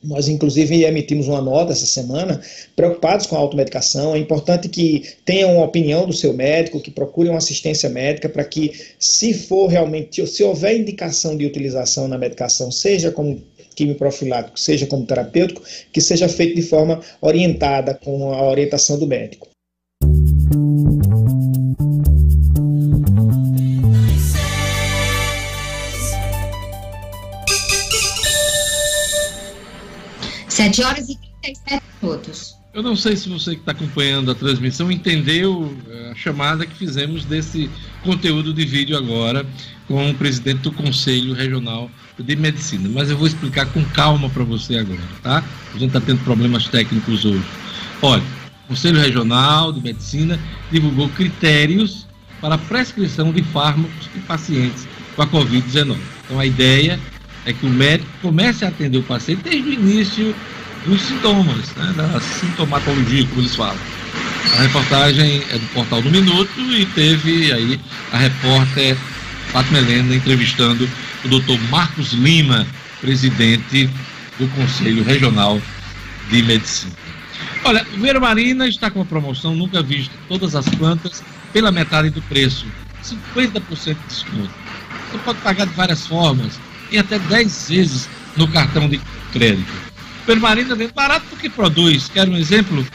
[0.04, 2.42] nós, inclusive, emitimos uma nota essa semana,
[2.76, 4.16] preocupados com a automedicação.
[4.16, 8.44] É importante que tenham uma opinião do seu médico, que procurem uma assistência médica para
[8.44, 13.42] que, se for realmente, se houver indicação de utilização na medicação, seja como
[13.76, 15.62] quimioprofilático, seja como terapêutico,
[15.94, 19.51] que seja feito de forma orientada, com a orientação do médico.
[30.72, 32.56] Sete horas e 37 minutos.
[32.74, 36.74] Eu não sei se você que está acompanhando a transmissão entendeu eh, a chamada que
[36.74, 37.70] fizemos desse
[38.06, 39.46] conteúdo de vídeo agora
[39.86, 44.46] com o presidente do Conselho Regional de Medicina, mas eu vou explicar com calma para
[44.46, 45.44] você agora, tá?
[45.76, 47.44] A gente está tendo problemas técnicos hoje.
[48.02, 48.24] Olha,
[48.64, 50.40] o Conselho Regional de Medicina
[50.72, 52.08] divulgou critérios
[52.40, 55.98] para prescrição de fármacos em pacientes com a Covid-19.
[56.24, 56.98] Então a ideia
[57.46, 60.36] é que o médico comece a atender o paciente desde o início
[60.86, 63.78] dos sintomas, né, da sintomatologia, como eles falam.
[64.58, 67.80] A reportagem é do Portal do Minuto e teve aí
[68.12, 68.98] a repórter
[69.52, 70.90] Fátima Helena entrevistando
[71.24, 72.66] o doutor Marcos Lima,
[73.00, 73.90] presidente
[74.40, 75.62] do Conselho Regional
[76.30, 76.94] de Medicina.
[77.64, 80.14] Olha, Vera Marina está com uma promoção nunca vista.
[80.28, 82.66] Todas as plantas pela metade do preço.
[83.04, 84.52] 50% de desconto.
[85.12, 86.60] Você pode pagar de várias formas
[86.92, 89.00] e até 10 vezes no cartão de
[89.32, 89.91] crédito.
[90.26, 92.10] Permarina vem barato porque produz.
[92.10, 92.86] Quer um exemplo?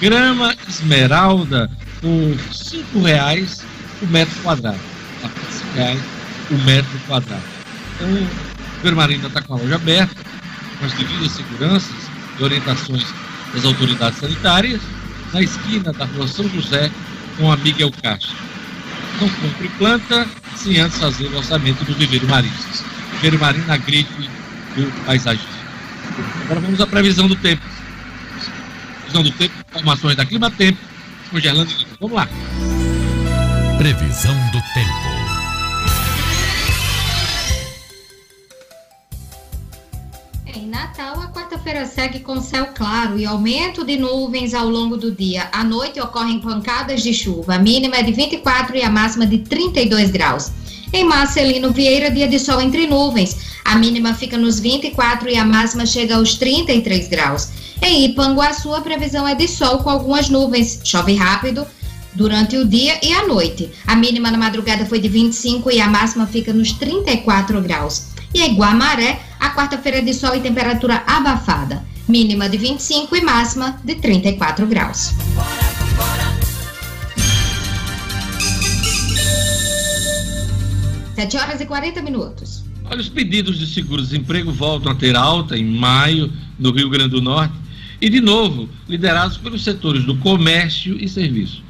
[0.00, 1.70] Grama esmeralda
[2.00, 3.64] por cinco reais
[4.02, 4.80] o metro quadrado.
[5.24, 6.00] A cinco reais
[6.50, 7.42] o metro quadrado.
[7.94, 8.28] Então,
[8.82, 10.14] Permarina está com a loja aberta,
[10.78, 13.06] com as devidas seguranças e orientações
[13.54, 14.80] das autoridades sanitárias,
[15.32, 16.90] na esquina da rua São José,
[17.36, 18.36] com a Miguel Castro.
[19.20, 22.84] Não compre planta sem antes fazer o orçamento do Viveiro Maristas.
[23.14, 24.28] Viveiro Marina Agrícola
[24.76, 25.55] do Paisagismo.
[26.44, 27.62] Agora vamos à previsão do tempo.
[29.00, 30.78] Previsão do tempo, informações da Clima Tempo,
[31.30, 32.28] com Gerlando Vamos lá.
[33.78, 35.16] Previsão do tempo.
[40.46, 45.12] Em Natal, a quarta-feira segue com céu claro e aumento de nuvens ao longo do
[45.12, 45.48] dia.
[45.52, 47.56] À noite ocorrem pancadas de chuva.
[47.56, 50.50] A mínima é de 24 e a máxima de 32 graus.
[50.92, 53.36] Em Marcelino Vieira, dia de sol entre nuvens.
[53.64, 57.48] A mínima fica nos 24 e a máxima chega aos 33 graus.
[57.82, 60.80] Em Ipanguaçu, a previsão é de sol com algumas nuvens.
[60.84, 61.66] Chove rápido
[62.14, 63.70] durante o dia e a noite.
[63.86, 68.08] A mínima na madrugada foi de 25 e a máxima fica nos 34 graus.
[68.32, 71.84] E em Guamaré, a quarta-feira é de sol e temperatura abafada.
[72.08, 75.12] Mínima de 25 e máxima de 34 graus.
[81.16, 82.62] Sete horas e 40 minutos.
[82.84, 87.22] Olha, os pedidos de seguro-desemprego voltam a ter alta em maio no Rio Grande do
[87.22, 87.54] Norte
[88.02, 91.64] e, de novo, liderados pelos setores do comércio e serviço.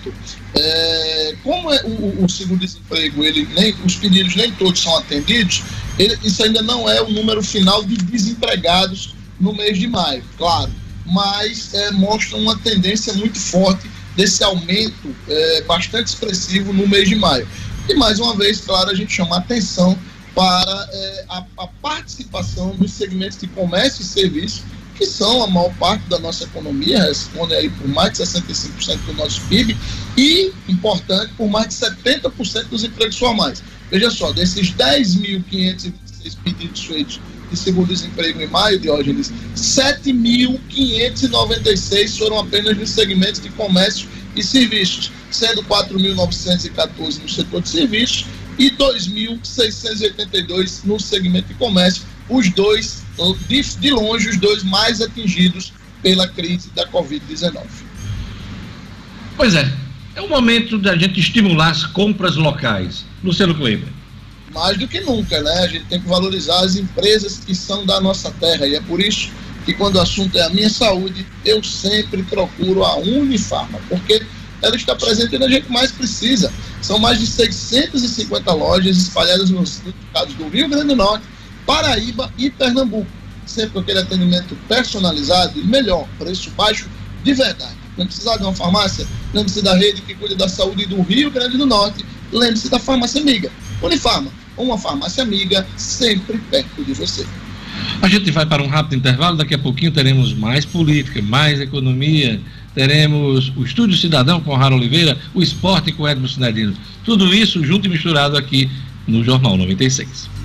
[0.53, 5.63] É, como é o, o seguro-desemprego, ele nem os pedidos nem todos são atendidos,
[5.99, 10.73] ele, isso ainda não é o número final de desempregados no mês de maio, claro,
[11.07, 17.15] mas é, mostra uma tendência muito forte desse aumento é, bastante expressivo no mês de
[17.15, 17.47] maio.
[17.89, 19.97] E mais uma vez, claro, a gente chama atenção
[20.35, 24.65] para é, a, a participação dos segmentos de comércio e serviço
[25.01, 29.15] que são a maior parte da nossa economia, respondem aí por mais de 65% do
[29.15, 29.75] nosso PIB
[30.15, 33.63] e, importante, por mais de 70% dos empregos formais.
[33.91, 35.95] Veja só, desses 10.526
[36.45, 37.19] pedidos feitos
[37.51, 45.63] de seguro-desemprego em maio, Diógenes, 7.596 foram apenas nos segmentos de comércio e serviços, sendo
[45.63, 48.27] 4.914 no setor de serviços
[48.59, 53.03] e 2.682 no segmento de comércio, os dois
[53.49, 57.63] de, de longe, os dois mais atingidos pela crise da Covid-19.
[59.37, 59.73] Pois é,
[60.15, 63.05] é o momento da gente estimular as compras locais.
[63.23, 63.89] Luciano Kleber.
[64.53, 65.53] Mais do que nunca, né?
[65.61, 69.01] A gente tem que valorizar as empresas que são da nossa terra e é por
[69.01, 69.31] isso
[69.65, 74.23] que quando o assunto é a minha saúde, eu sempre procuro a Unifarma, porque
[74.63, 76.53] ela está presente onde a gente mais precisa.
[76.83, 81.25] São mais de 650 lojas espalhadas nos estados do Rio Grande do Norte,
[81.71, 83.07] Paraíba e Pernambuco.
[83.47, 86.89] Sempre com aquele atendimento personalizado e melhor, preço baixo
[87.23, 87.77] de verdade.
[87.97, 91.57] Não precisar de uma farmácia, lembre-se da rede que cuida da saúde do Rio Grande
[91.57, 93.53] do Norte, lembre-se da farmácia amiga.
[93.81, 97.25] Unifarma, uma farmácia amiga sempre perto de você.
[98.03, 102.41] A gente vai para um rápido intervalo, daqui a pouquinho teremos mais política, mais economia,
[102.75, 106.77] teremos o Estúdio Cidadão com Rara Oliveira, o esporte com Edmo Sinedino.
[107.05, 108.69] Tudo isso junto e misturado aqui
[109.07, 110.40] no Jornal 96.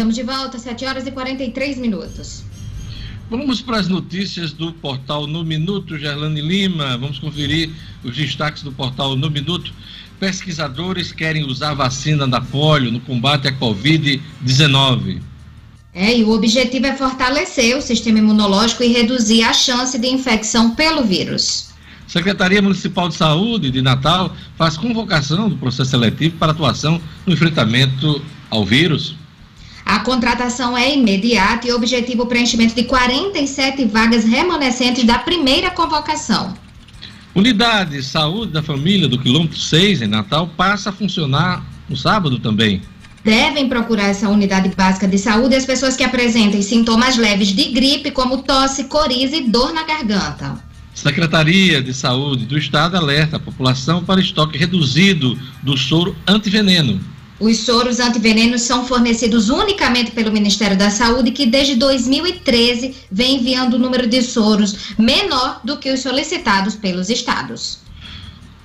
[0.00, 2.42] Estamos de volta, 7 horas e 43 minutos.
[3.28, 6.96] Vamos para as notícias do portal No Minuto, Gerlane Lima.
[6.96, 7.68] Vamos conferir
[8.02, 9.74] os destaques do portal No Minuto.
[10.18, 15.20] Pesquisadores querem usar vacina da polio no combate à Covid-19.
[15.92, 20.74] É, e o objetivo é fortalecer o sistema imunológico e reduzir a chance de infecção
[20.74, 21.74] pelo vírus.
[22.06, 28.24] Secretaria Municipal de Saúde de Natal faz convocação do processo seletivo para atuação no enfrentamento
[28.48, 29.19] ao vírus.
[29.90, 36.54] A contratação é imediata e objetivo o preenchimento de 47 vagas remanescentes da primeira convocação.
[37.34, 42.38] Unidade de Saúde da Família do quilômetro 6 em Natal passa a funcionar no sábado
[42.38, 42.82] também.
[43.24, 48.12] Devem procurar essa unidade básica de saúde as pessoas que apresentem sintomas leves de gripe,
[48.12, 50.56] como tosse, coriza e dor na garganta.
[50.94, 57.00] Secretaria de Saúde do Estado alerta a população para estoque reduzido do soro antiveneno.
[57.40, 63.74] Os soros antivenenos são fornecidos unicamente pelo Ministério da Saúde, que desde 2013 vem enviando
[63.74, 67.78] o número de soros menor do que os solicitados pelos estados.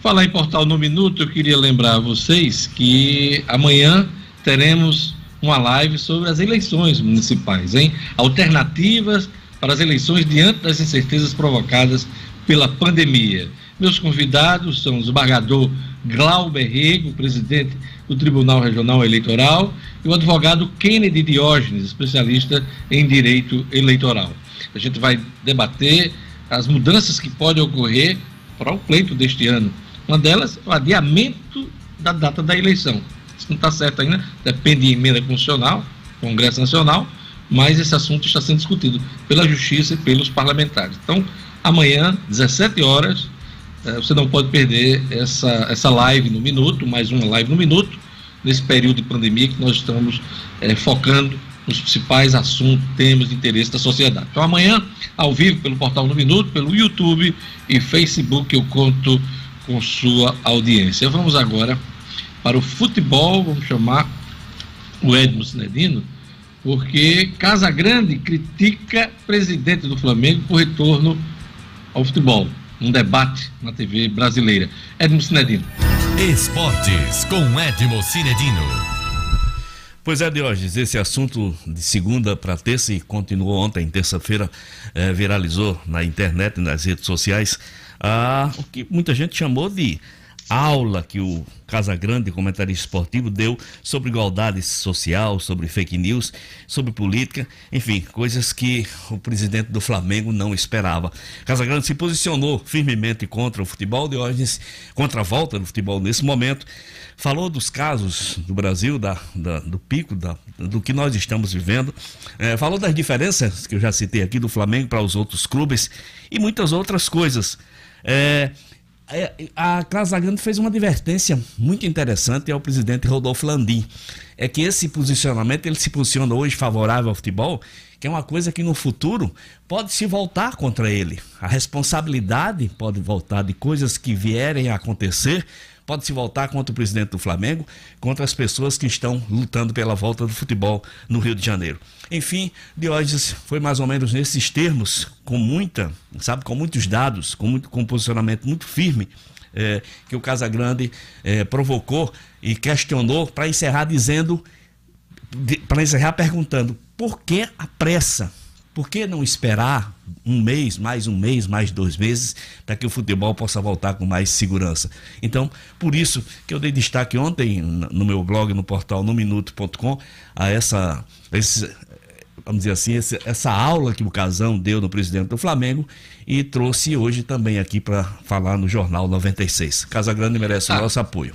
[0.01, 4.09] Falar em portal no minuto, eu queria lembrar a vocês que amanhã
[4.43, 7.93] teremos uma live sobre as eleições municipais, hein?
[8.17, 9.30] Alternativas
[9.61, 12.05] para as eleições diante das incertezas provocadas
[12.45, 13.49] pela pandemia.
[13.80, 15.69] Meus convidados são o desembargador
[16.06, 17.76] Glauber Rego, presidente
[18.08, 24.32] do Tribunal Regional Eleitoral, e o advogado Kennedy Diógenes, especialista em direito eleitoral.
[24.74, 26.12] A gente vai debater
[26.49, 28.18] as mudanças que podem ocorrer
[28.58, 29.72] para o pleito deste ano.
[30.08, 33.01] Uma delas é o adiamento da data da eleição.
[33.38, 35.84] Isso não está certo ainda, depende de emenda constitucional,
[36.22, 37.08] Congresso Nacional,
[37.49, 40.97] mas esse assunto está sendo discutido pela Justiça e pelos parlamentares.
[41.03, 41.24] Então,
[41.64, 43.28] amanhã, 17 horas,
[43.93, 47.97] você não pode perder essa, essa live no minuto, mais uma live no minuto,
[48.43, 50.21] nesse período de pandemia que nós estamos
[50.59, 54.27] é, focando nos principais assuntos, temas de interesse da sociedade.
[54.31, 54.83] Então, amanhã,
[55.17, 57.33] ao vivo, pelo Portal no Minuto, pelo YouTube
[57.67, 59.19] e Facebook, eu conto
[59.65, 61.09] com sua audiência.
[61.09, 61.77] Vamos agora
[62.43, 64.07] para o futebol, vamos chamar
[65.01, 66.03] o Edmo Sinedino,
[66.63, 71.17] porque Casa Grande critica presidente do Flamengo por retorno
[71.93, 72.47] ao futebol
[72.82, 74.69] um debate na TV brasileira.
[74.99, 75.63] Edmo Cinedino.
[76.19, 78.95] Esportes com Edmo Cinedino.
[80.03, 84.49] Pois é, Diógenes, esse assunto de segunda para terça e continuou ontem, terça-feira,
[84.93, 87.57] eh, viralizou na internet, nas redes sociais,
[87.99, 89.99] ah, o que muita gente chamou de
[90.49, 96.31] aula que o Casagrande, comentarista esportivo, deu sobre igualdade social, sobre fake news,
[96.67, 101.11] sobre política, enfim, coisas que o presidente do Flamengo não esperava.
[101.43, 104.59] Casagrande se posicionou firmemente contra o futebol de hoje,
[104.93, 106.65] contra a volta do futebol nesse momento,
[107.17, 111.93] falou dos casos do Brasil, da, da do pico, da, do que nós estamos vivendo,
[112.37, 115.89] é, falou das diferenças que eu já citei aqui do Flamengo para os outros clubes
[116.29, 117.57] e muitas outras coisas.
[118.03, 118.51] É,
[119.56, 123.86] a Casa Grande fez uma advertência muito interessante ao presidente Rodolfo Landim.
[124.38, 127.62] É que esse posicionamento, ele se posiciona hoje favorável ao futebol,
[127.99, 129.34] que é uma coisa que no futuro
[129.68, 131.20] pode se voltar contra ele.
[131.39, 135.45] A responsabilidade pode voltar de coisas que vierem a acontecer
[135.86, 137.65] pode se voltar contra o presidente do Flamengo,
[137.99, 141.79] contra as pessoas que estão lutando pela volta do futebol no Rio de Janeiro.
[142.09, 147.47] Enfim, Diógenes foi mais ou menos nesses termos, com muita, sabe, com muitos dados, com,
[147.47, 149.07] muito, com um posicionamento muito firme,
[149.53, 150.91] é, que o Casagrande
[151.23, 152.11] é, provocou
[152.41, 154.43] e questionou para encerrar dizendo,
[155.67, 158.31] para encerrar perguntando, por que a pressa?
[158.76, 162.89] Por que não esperar um mês, mais um mês, mais dois meses, para que o
[162.89, 164.91] futebol possa voltar com mais segurança?
[165.21, 165.49] Então,
[165.80, 169.97] por isso que eu dei destaque ontem no meu blog, no portal nominuto.com,
[170.36, 171.73] a essa, esse,
[172.45, 175.88] vamos dizer assim, esse, essa aula que o Casão deu no presidente do Flamengo
[176.28, 179.86] e trouxe hoje também aqui para falar no Jornal 96.
[179.86, 180.80] Casa Grande merece ah.
[180.80, 181.34] o nosso apoio.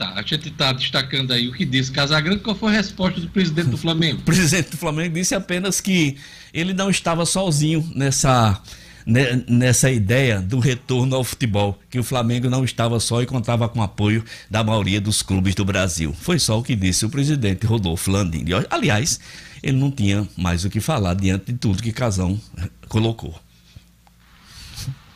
[0.00, 2.38] Tá, a gente está destacando aí o que disse Casagrande.
[2.38, 4.20] Qual foi a resposta do presidente do Flamengo?
[4.20, 6.16] o presidente do Flamengo disse apenas que
[6.54, 8.58] ele não estava sozinho nessa,
[9.04, 13.68] né, nessa ideia do retorno ao futebol, que o Flamengo não estava só e contava
[13.68, 16.16] com o apoio da maioria dos clubes do Brasil.
[16.18, 18.46] Foi só o que disse o presidente Rodolfo Landim.
[18.70, 19.20] Aliás,
[19.62, 22.40] ele não tinha mais o que falar diante de tudo que Casão
[22.88, 23.38] colocou.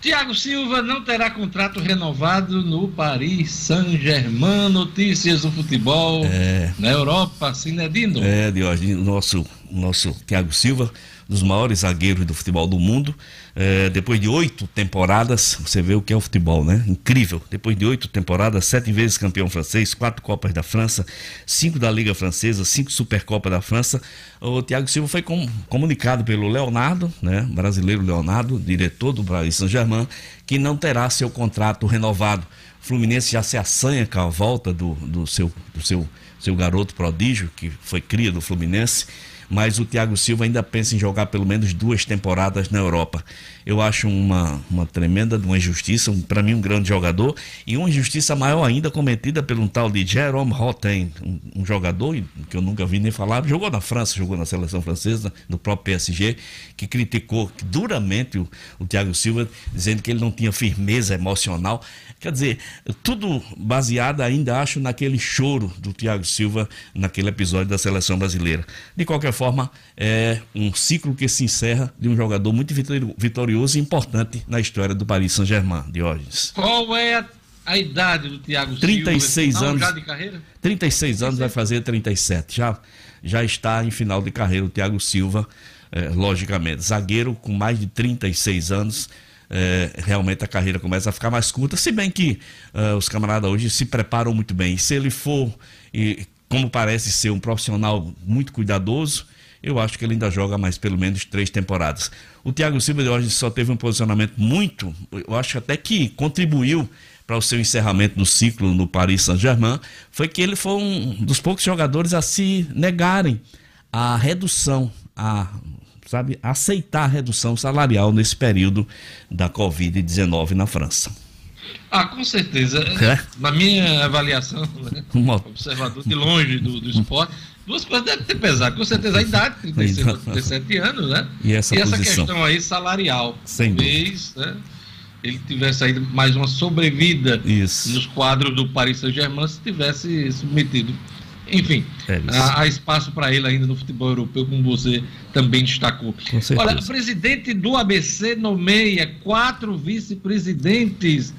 [0.04, 4.68] Tiago Silva não terá contrato renovado no Paris Saint-Germain.
[4.68, 8.22] Notícias do futebol é, na Europa, Sinedino.
[8.22, 10.92] É, Diógenes, nosso, nosso Tiago Silva
[11.28, 13.14] dos maiores zagueiros do futebol do mundo.
[13.56, 16.84] É, depois de oito temporadas, você vê o que é o futebol, né?
[16.86, 17.40] Incrível.
[17.50, 21.06] Depois de oito temporadas, sete vezes campeão francês, quatro Copas da França,
[21.46, 24.02] cinco da Liga Francesa, cinco Supercopa da França.
[24.40, 27.46] O Thiago Silva foi com, comunicado pelo Leonardo, né?
[27.50, 30.06] Brasileiro Leonardo, diretor do Paris Saint-Germain,
[30.46, 32.46] que não terá seu contrato renovado.
[32.82, 36.06] O Fluminense já se assanha com a volta do, do, seu, do seu,
[36.38, 39.06] seu garoto prodígio, que foi cria do Fluminense
[39.48, 43.24] mas o Thiago Silva ainda pensa em jogar pelo menos duas temporadas na Europa.
[43.66, 47.34] Eu acho uma, uma tremenda uma injustiça, um, para mim um grande jogador,
[47.66, 52.14] e uma injustiça maior ainda cometida por um tal de Jerome Rotten, um, um, jogador
[52.50, 55.84] que eu nunca vi nem falar, jogou na França, jogou na seleção francesa, no próprio
[55.84, 56.36] PSG,
[56.76, 58.48] que criticou duramente o,
[58.78, 61.82] o Thiago Silva, dizendo que ele não tinha firmeza emocional.
[62.20, 62.58] Quer dizer,
[63.02, 68.64] tudo baseado ainda, acho, naquele choro do Thiago Silva naquele episódio da seleção brasileira.
[68.96, 72.74] De qualquer forma, é um ciclo que se encerra de um jogador muito
[73.16, 76.50] vitorioso e importante na história do Paris Saint-Germain, Diógenes.
[76.54, 77.24] Qual é a,
[77.64, 79.70] a idade do Thiago 36 Silva?
[79.70, 79.80] anos.
[79.80, 80.42] Já de carreira?
[80.60, 82.56] 36 anos, vai fazer 37.
[82.56, 82.78] Já,
[83.22, 85.48] já está em final de carreira o Thiago Silva,
[85.92, 86.82] é, logicamente.
[86.82, 89.08] Zagueiro com mais de 36 anos
[89.50, 92.40] é, realmente a carreira começa a ficar mais curta, se bem que
[92.74, 94.74] uh, os camaradas hoje se preparam muito bem.
[94.74, 95.52] E se ele for,
[95.92, 99.26] e como parece ser um profissional muito cuidadoso,
[99.64, 102.10] eu acho que ele ainda joga mais pelo menos três temporadas.
[102.42, 104.94] O Thiago Silva de hoje só teve um posicionamento muito,
[105.26, 106.88] eu acho até que contribuiu
[107.26, 111.40] para o seu encerramento do ciclo no Paris Saint-Germain, foi que ele foi um dos
[111.40, 113.40] poucos jogadores a se negarem
[113.90, 115.48] a redução, a
[116.06, 118.86] sabe, aceitar a redução salarial nesse período
[119.30, 121.10] da Covid-19 na França.
[121.90, 122.80] Ah, com certeza.
[122.80, 123.18] É?
[123.38, 125.02] Na minha avaliação, né,
[125.46, 127.32] observador de longe do, do esporte,
[127.66, 128.76] duas coisas devem ter pesado.
[128.76, 131.26] Com certeza a idade, 36, 37 anos, né?
[131.42, 133.38] E essa, e essa questão aí salarial.
[133.44, 134.56] Sem Talvez, né?
[135.22, 137.92] Ele tivesse aí mais uma sobrevida Isso.
[137.92, 140.92] nos quadros do Paris Saint-Germain se tivesse submetido
[141.50, 145.02] enfim, é há, há, espaço para ele ainda no futebol europeu, como você
[145.32, 146.14] também destacou.
[146.56, 151.34] Olha, o presidente do ABC nomeia quatro vice-presidentes.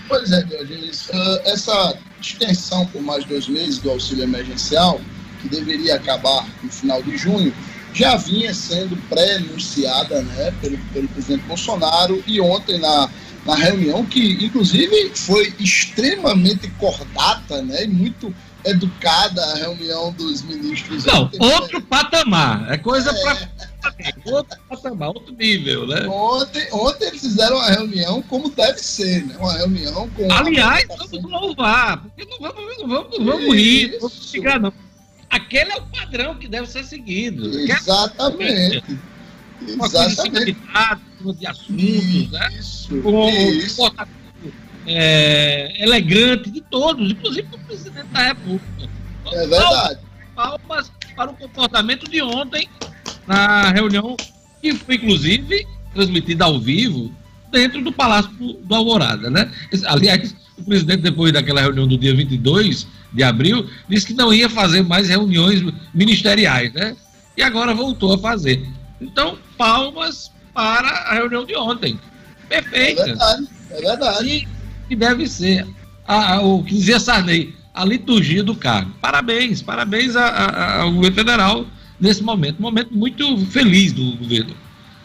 [0.08, 1.10] Pois é, Diogenes,
[1.46, 5.00] essa extensão por mais dois meses do auxílio emergencial,
[5.42, 7.54] que deveria acabar no final de junho,
[7.94, 13.10] já vinha sendo pré-anunciada né, pelo, pelo presidente Bolsonaro e ontem na,
[13.46, 18.34] na reunião, que inclusive foi extremamente cordata né, e muito
[18.66, 21.05] educada a reunião dos ministros.
[21.05, 21.86] Não, ontem, outro né?
[21.89, 23.22] patamar, é coisa é...
[23.22, 26.07] para outro patamar, outro nível, né?
[26.07, 29.36] Ontem, ontem eles fizeram uma reunião como deve ser, né?
[29.39, 30.32] Uma reunião com.
[30.32, 34.74] Aliás, vamos louvar, porque não vamos, não vamos, não vamos rir, não vamos ficar, não
[35.32, 37.57] aquele é o padrão que deve ser seguido.
[37.59, 38.99] Exatamente.
[39.62, 40.57] Uma Exatamente.
[41.24, 42.49] coisa de assuntos, né?
[43.01, 43.82] Com isso.
[44.86, 48.90] É, elegante de todos, inclusive do presidente da República.
[49.34, 50.00] É verdade.
[50.36, 52.68] Palmas para o comportamento de ontem
[53.28, 54.16] na reunião
[54.62, 57.12] que foi, inclusive, transmitida ao vivo
[57.52, 59.52] dentro do Palácio do Alvorada, né?
[59.86, 64.50] Aliás, o presidente, depois daquela reunião do dia 22 de abril, disse que não ia
[64.50, 65.62] fazer mais reuniões
[65.94, 66.96] ministeriais, né?
[67.36, 68.66] E agora voltou a fazer.
[69.00, 72.00] Então, palmas para a reunião de ontem.
[72.48, 73.02] Perfeita.
[73.02, 74.30] É verdade, é verdade.
[74.30, 74.48] E
[74.92, 75.66] que deve ser
[76.06, 78.92] a, a, o que dizia Sarney, a liturgia do cargo.
[79.00, 81.66] Parabéns, parabéns a, ao governo federal
[81.98, 82.60] nesse momento.
[82.60, 84.54] Um momento muito feliz do governo.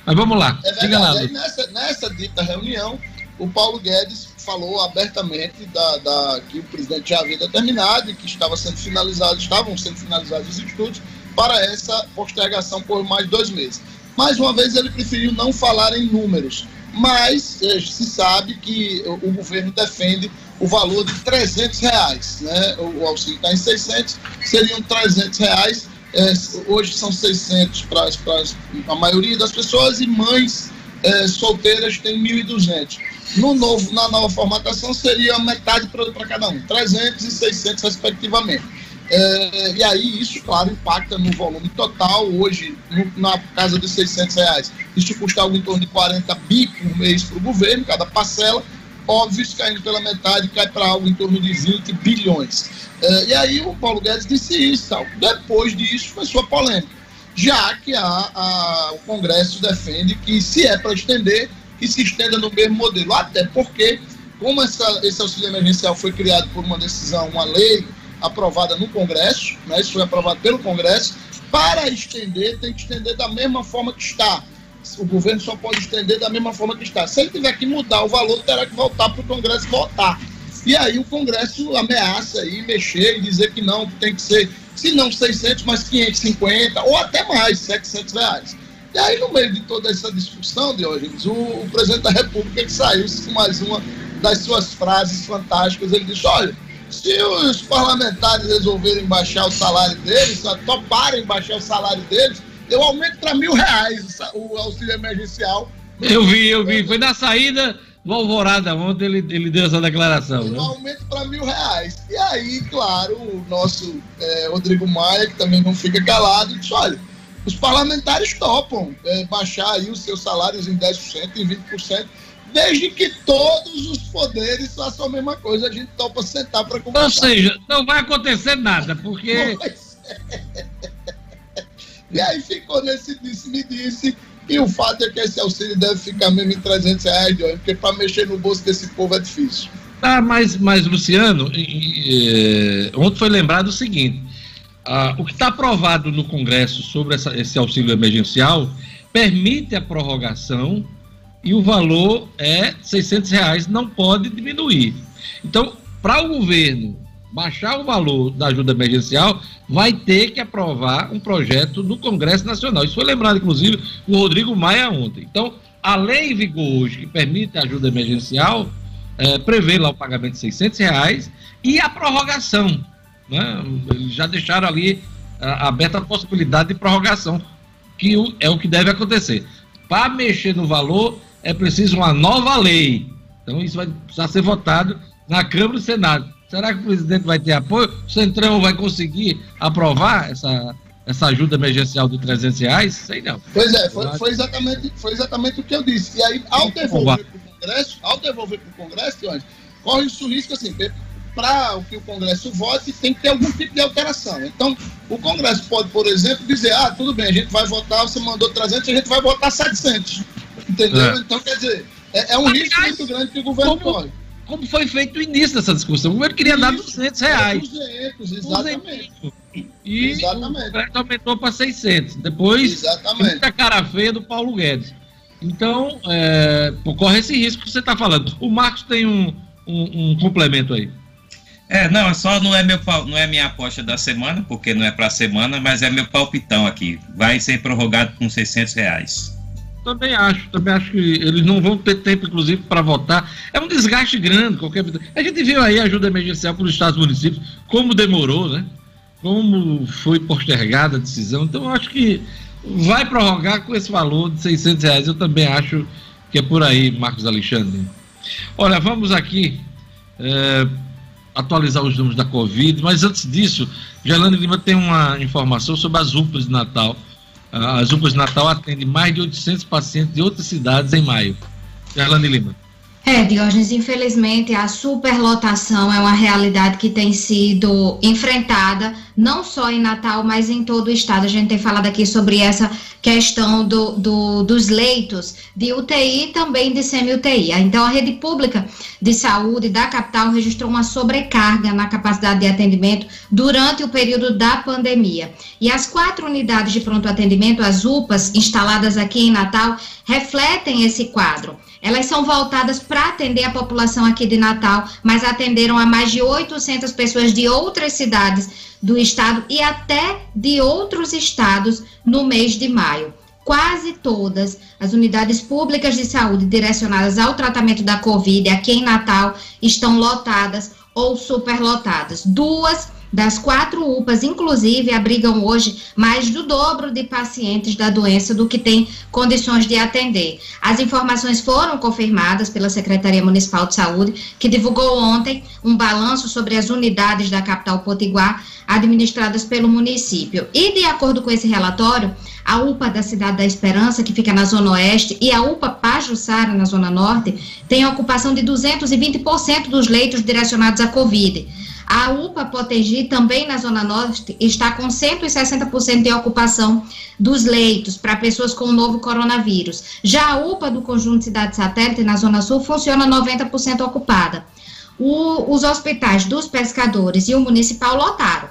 [0.05, 1.15] Mas vamos lá, é lá.
[1.15, 2.99] Nessa, nessa dita reunião,
[3.39, 8.27] o Paulo Guedes falou abertamente da, da, que o presidente já havia determinado e que
[8.27, 11.01] estava sendo finalizado, estavam sendo finalizados os estudos
[11.37, 13.81] para essa postergação por mais dois meses.
[14.17, 16.67] Mais uma vez, ele preferiu não falar em números,
[16.97, 22.39] mas eh, se sabe que o, governo defende o valor de 300 reais.
[22.41, 22.77] Né?
[22.79, 25.89] O, o auxílio está em 600, seriam 300 reais.
[26.15, 26.33] É,
[26.69, 28.09] hoje são 600 para
[28.89, 30.71] a maioria das pessoas e mães
[31.03, 32.99] é, solteiras têm 1.200.
[33.37, 38.65] No novo, na nova formatação seria metade para cada um, 300 e 600 respectivamente.
[39.09, 42.27] É, e aí isso, claro, impacta no volume total.
[42.33, 46.67] Hoje, no, na casa de 600 reais, isso custa algo em torno de 40 bi
[46.67, 48.63] por mês para o governo, cada parcela.
[49.09, 52.69] Óbvio, isso caindo pela metade, cai para algo em torno de 20 bilhões.
[53.01, 54.89] É, e aí o Paulo Guedes disse isso.
[54.89, 55.07] Tal.
[55.19, 56.97] Depois disso, foi sua polêmica.
[57.35, 62.39] Já que a, a, o Congresso defende que, se é para estender, que se estenda
[62.39, 63.13] no mesmo modelo.
[63.13, 64.01] Até porque,
[64.41, 67.87] como essa, esse auxílio emergencial foi criado por uma decisão, uma lei
[68.21, 71.17] aprovada no Congresso, né, isso foi aprovado pelo Congresso,
[71.51, 74.43] para estender, tem que estender da mesma forma que está.
[74.99, 77.07] O governo só pode estender da mesma forma que está.
[77.07, 80.21] Se ele tiver que mudar o valor, terá que voltar para o Congresso votar.
[80.65, 84.51] E aí o Congresso ameaça aí mexer e dizer que não, que tem que ser,
[84.75, 88.57] se não 600, mas 550 ou até mais, 700 reais.
[88.97, 92.73] E aí, no meio de toda essa discussão, Diógenes, o, o presidente da República que
[92.73, 93.83] saiu com mais uma
[94.23, 95.93] das suas frases fantásticas.
[95.93, 96.57] Ele disse: olha,
[96.91, 103.19] se os parlamentares resolverem baixar o salário deles, toparem baixar o salário deles, eu aumento
[103.19, 105.71] para mil reais o auxílio emergencial.
[106.01, 106.87] Eu vi, eu vi.
[106.87, 110.43] Foi na saída do Alvorada ontem ele, ele deu essa declaração.
[110.43, 110.59] Um né?
[110.59, 111.99] aumento para mil reais.
[112.11, 116.99] E aí, claro, o nosso é, Rodrigo Maia, que também não fica calado, disse: olha
[117.47, 122.07] os parlamentares topam é, baixar aí os seus salários em 10%, em 20%,
[122.57, 127.05] desde que todos os poderes façam a mesma coisa, a gente topa sentar para conversar.
[127.05, 129.59] Ou seja, não vai acontecer nada, porque
[132.11, 134.17] E aí ficou nesse disse-me-disse.
[134.49, 137.97] E o fato é que esse auxílio deve ficar mesmo em 300 reais, porque para
[137.97, 139.69] mexer no bolso desse povo é difícil.
[140.01, 144.23] Ah, mas, mas Luciano, e, e, ontem foi lembrado o seguinte:
[144.85, 148.71] ah, o que está aprovado no Congresso sobre essa, esse auxílio emergencial
[149.13, 150.87] permite a prorrogação
[151.43, 154.95] e o valor é 600 reais, não pode diminuir.
[155.45, 156.97] Então, para o governo
[157.33, 162.85] baixar o valor da ajuda emergencial, vai ter que aprovar um projeto no Congresso Nacional.
[162.85, 163.79] Isso foi lembrado, inclusive,
[164.09, 165.27] o Rodrigo Maia ontem.
[165.31, 168.69] Então, a lei em vigor hoje, que permite a ajuda emergencial,
[169.19, 171.31] é, prevê lá o pagamento de 600 reais
[171.63, 172.85] e a prorrogação.
[173.29, 173.65] Né?
[173.91, 175.03] Eles já deixaram ali
[175.41, 177.41] a, aberta a possibilidade de prorrogação,
[177.99, 179.47] que é o que deve acontecer.
[179.89, 183.07] Para mexer no valor, é preciso uma nova lei.
[183.43, 186.35] Então, isso vai precisar ser votado na Câmara e Senado.
[186.51, 187.89] Será que o presidente vai ter apoio?
[188.05, 190.75] O Centrão vai conseguir aprovar essa,
[191.07, 192.95] essa ajuda emergencial de 300 reais?
[192.95, 193.41] Sei não.
[193.55, 196.19] Pois é, foi, foi, exatamente, foi exatamente o que eu disse.
[196.19, 199.19] E aí, ao devolver para o Congresso, ao devolver para o Congresso,
[199.85, 200.75] corre-se o risco assim,
[201.33, 204.45] para que o Congresso vote, tem que ter algum tipo de alteração.
[204.45, 204.77] Então,
[205.09, 208.51] o Congresso pode, por exemplo, dizer, ah, tudo bem, a gente vai votar, você mandou
[208.51, 210.25] 300, a gente vai votar 700.
[210.69, 211.03] Entendeu?
[211.03, 211.19] É.
[211.19, 214.11] Então, quer dizer, é, é um Mas, risco muito grande que o governo como, corre
[214.47, 216.13] como foi feito o início dessa discussão.
[216.13, 217.69] O governo queria Isso, dar 200 reais.
[217.69, 219.13] 200, exatamente.
[219.23, 219.71] 200.
[219.85, 220.69] E exatamente.
[220.69, 222.17] o crédito aumentou para 600.
[222.17, 223.31] Depois, exatamente.
[223.31, 224.95] muita cara feia do Paulo Guedes.
[225.43, 228.37] Então, é, corre esse risco que você está falando.
[228.41, 229.35] O Marcos tem um,
[229.67, 230.91] um, um, complemento aí.
[231.69, 234.93] É, não, só não é, meu, não é minha aposta da semana, porque não é
[234.93, 237.01] para semana, mas é meu palpitão aqui.
[237.15, 239.36] Vai ser prorrogado com 600 reais.
[239.87, 243.31] Também acho, também acho que eles não vão ter tempo, inclusive, para votar.
[243.53, 244.85] É um desgaste grande, qualquer.
[245.15, 248.65] A gente viu aí a ajuda emergencial para os estados e municípios, como demorou, né?
[249.23, 251.45] Como foi postergada a decisão.
[251.45, 252.21] Então, acho que
[252.65, 255.07] vai prorrogar com esse valor de 600 reais.
[255.07, 255.87] Eu também acho
[256.33, 257.81] que é por aí, Marcos Alexandre.
[258.59, 259.61] Olha, vamos aqui
[260.19, 260.67] é,
[261.33, 263.69] atualizar os números da Covid, mas antes disso,
[264.05, 266.97] Gelane Lima tem uma informação sobre as UPAs de Natal
[267.53, 271.37] as UPAs Natal atendem mais de 800 pacientes de outras cidades em maio.
[271.95, 272.55] Gerlane Lima.
[273.09, 279.81] É, Diógenes, infelizmente a superlotação é uma realidade que tem sido enfrentada não só em
[279.81, 281.25] Natal, mas em todo o estado.
[281.25, 282.69] A gente tem falado aqui sobre essa
[283.01, 287.53] questão do, do, dos leitos de UTI e também de semi-UTI.
[287.53, 288.67] Então, a rede pública
[289.01, 294.57] de saúde da capital registrou uma sobrecarga na capacidade de atendimento durante o período da
[294.57, 295.33] pandemia.
[295.61, 301.05] E as quatro unidades de pronto atendimento, as UPAs, instaladas aqui em Natal, refletem esse
[301.07, 301.57] quadro.
[301.83, 306.23] Elas são voltadas para atender a população aqui de Natal, mas atenderam a mais de
[306.23, 312.69] 800 pessoas de outras cidades do estado e até de outros estados no mês de
[312.69, 313.13] maio.
[313.45, 319.37] Quase todas as unidades públicas de saúde direcionadas ao tratamento da Covid aqui em Natal
[319.63, 322.25] estão lotadas ou superlotadas.
[322.27, 328.47] Duas das quatro UPAs, inclusive, abrigam hoje mais do dobro de pacientes da doença do
[328.47, 330.39] que tem condições de atender.
[330.61, 336.59] As informações foram confirmadas pela Secretaria Municipal de Saúde, que divulgou ontem um balanço sobre
[336.59, 340.47] as unidades da capital potiguar administradas pelo município.
[340.53, 342.15] E, de acordo com esse relatório,
[342.45, 346.53] a UPA da Cidade da Esperança, que fica na Zona Oeste, e a UPA Pajussara,
[346.53, 347.35] na Zona Norte,
[347.67, 351.49] tem ocupação de 220% dos leitos direcionados à Covid.
[351.87, 356.85] A UPA Potegi, também na Zona Norte, está com 160% de ocupação
[357.19, 360.01] dos leitos para pessoas com o novo coronavírus.
[360.03, 364.45] Já a UPA do Conjunto Cidade Satélite, na Zona Sul, funciona 90% ocupada.
[364.99, 368.49] O, os hospitais dos pescadores e o municipal lotaram.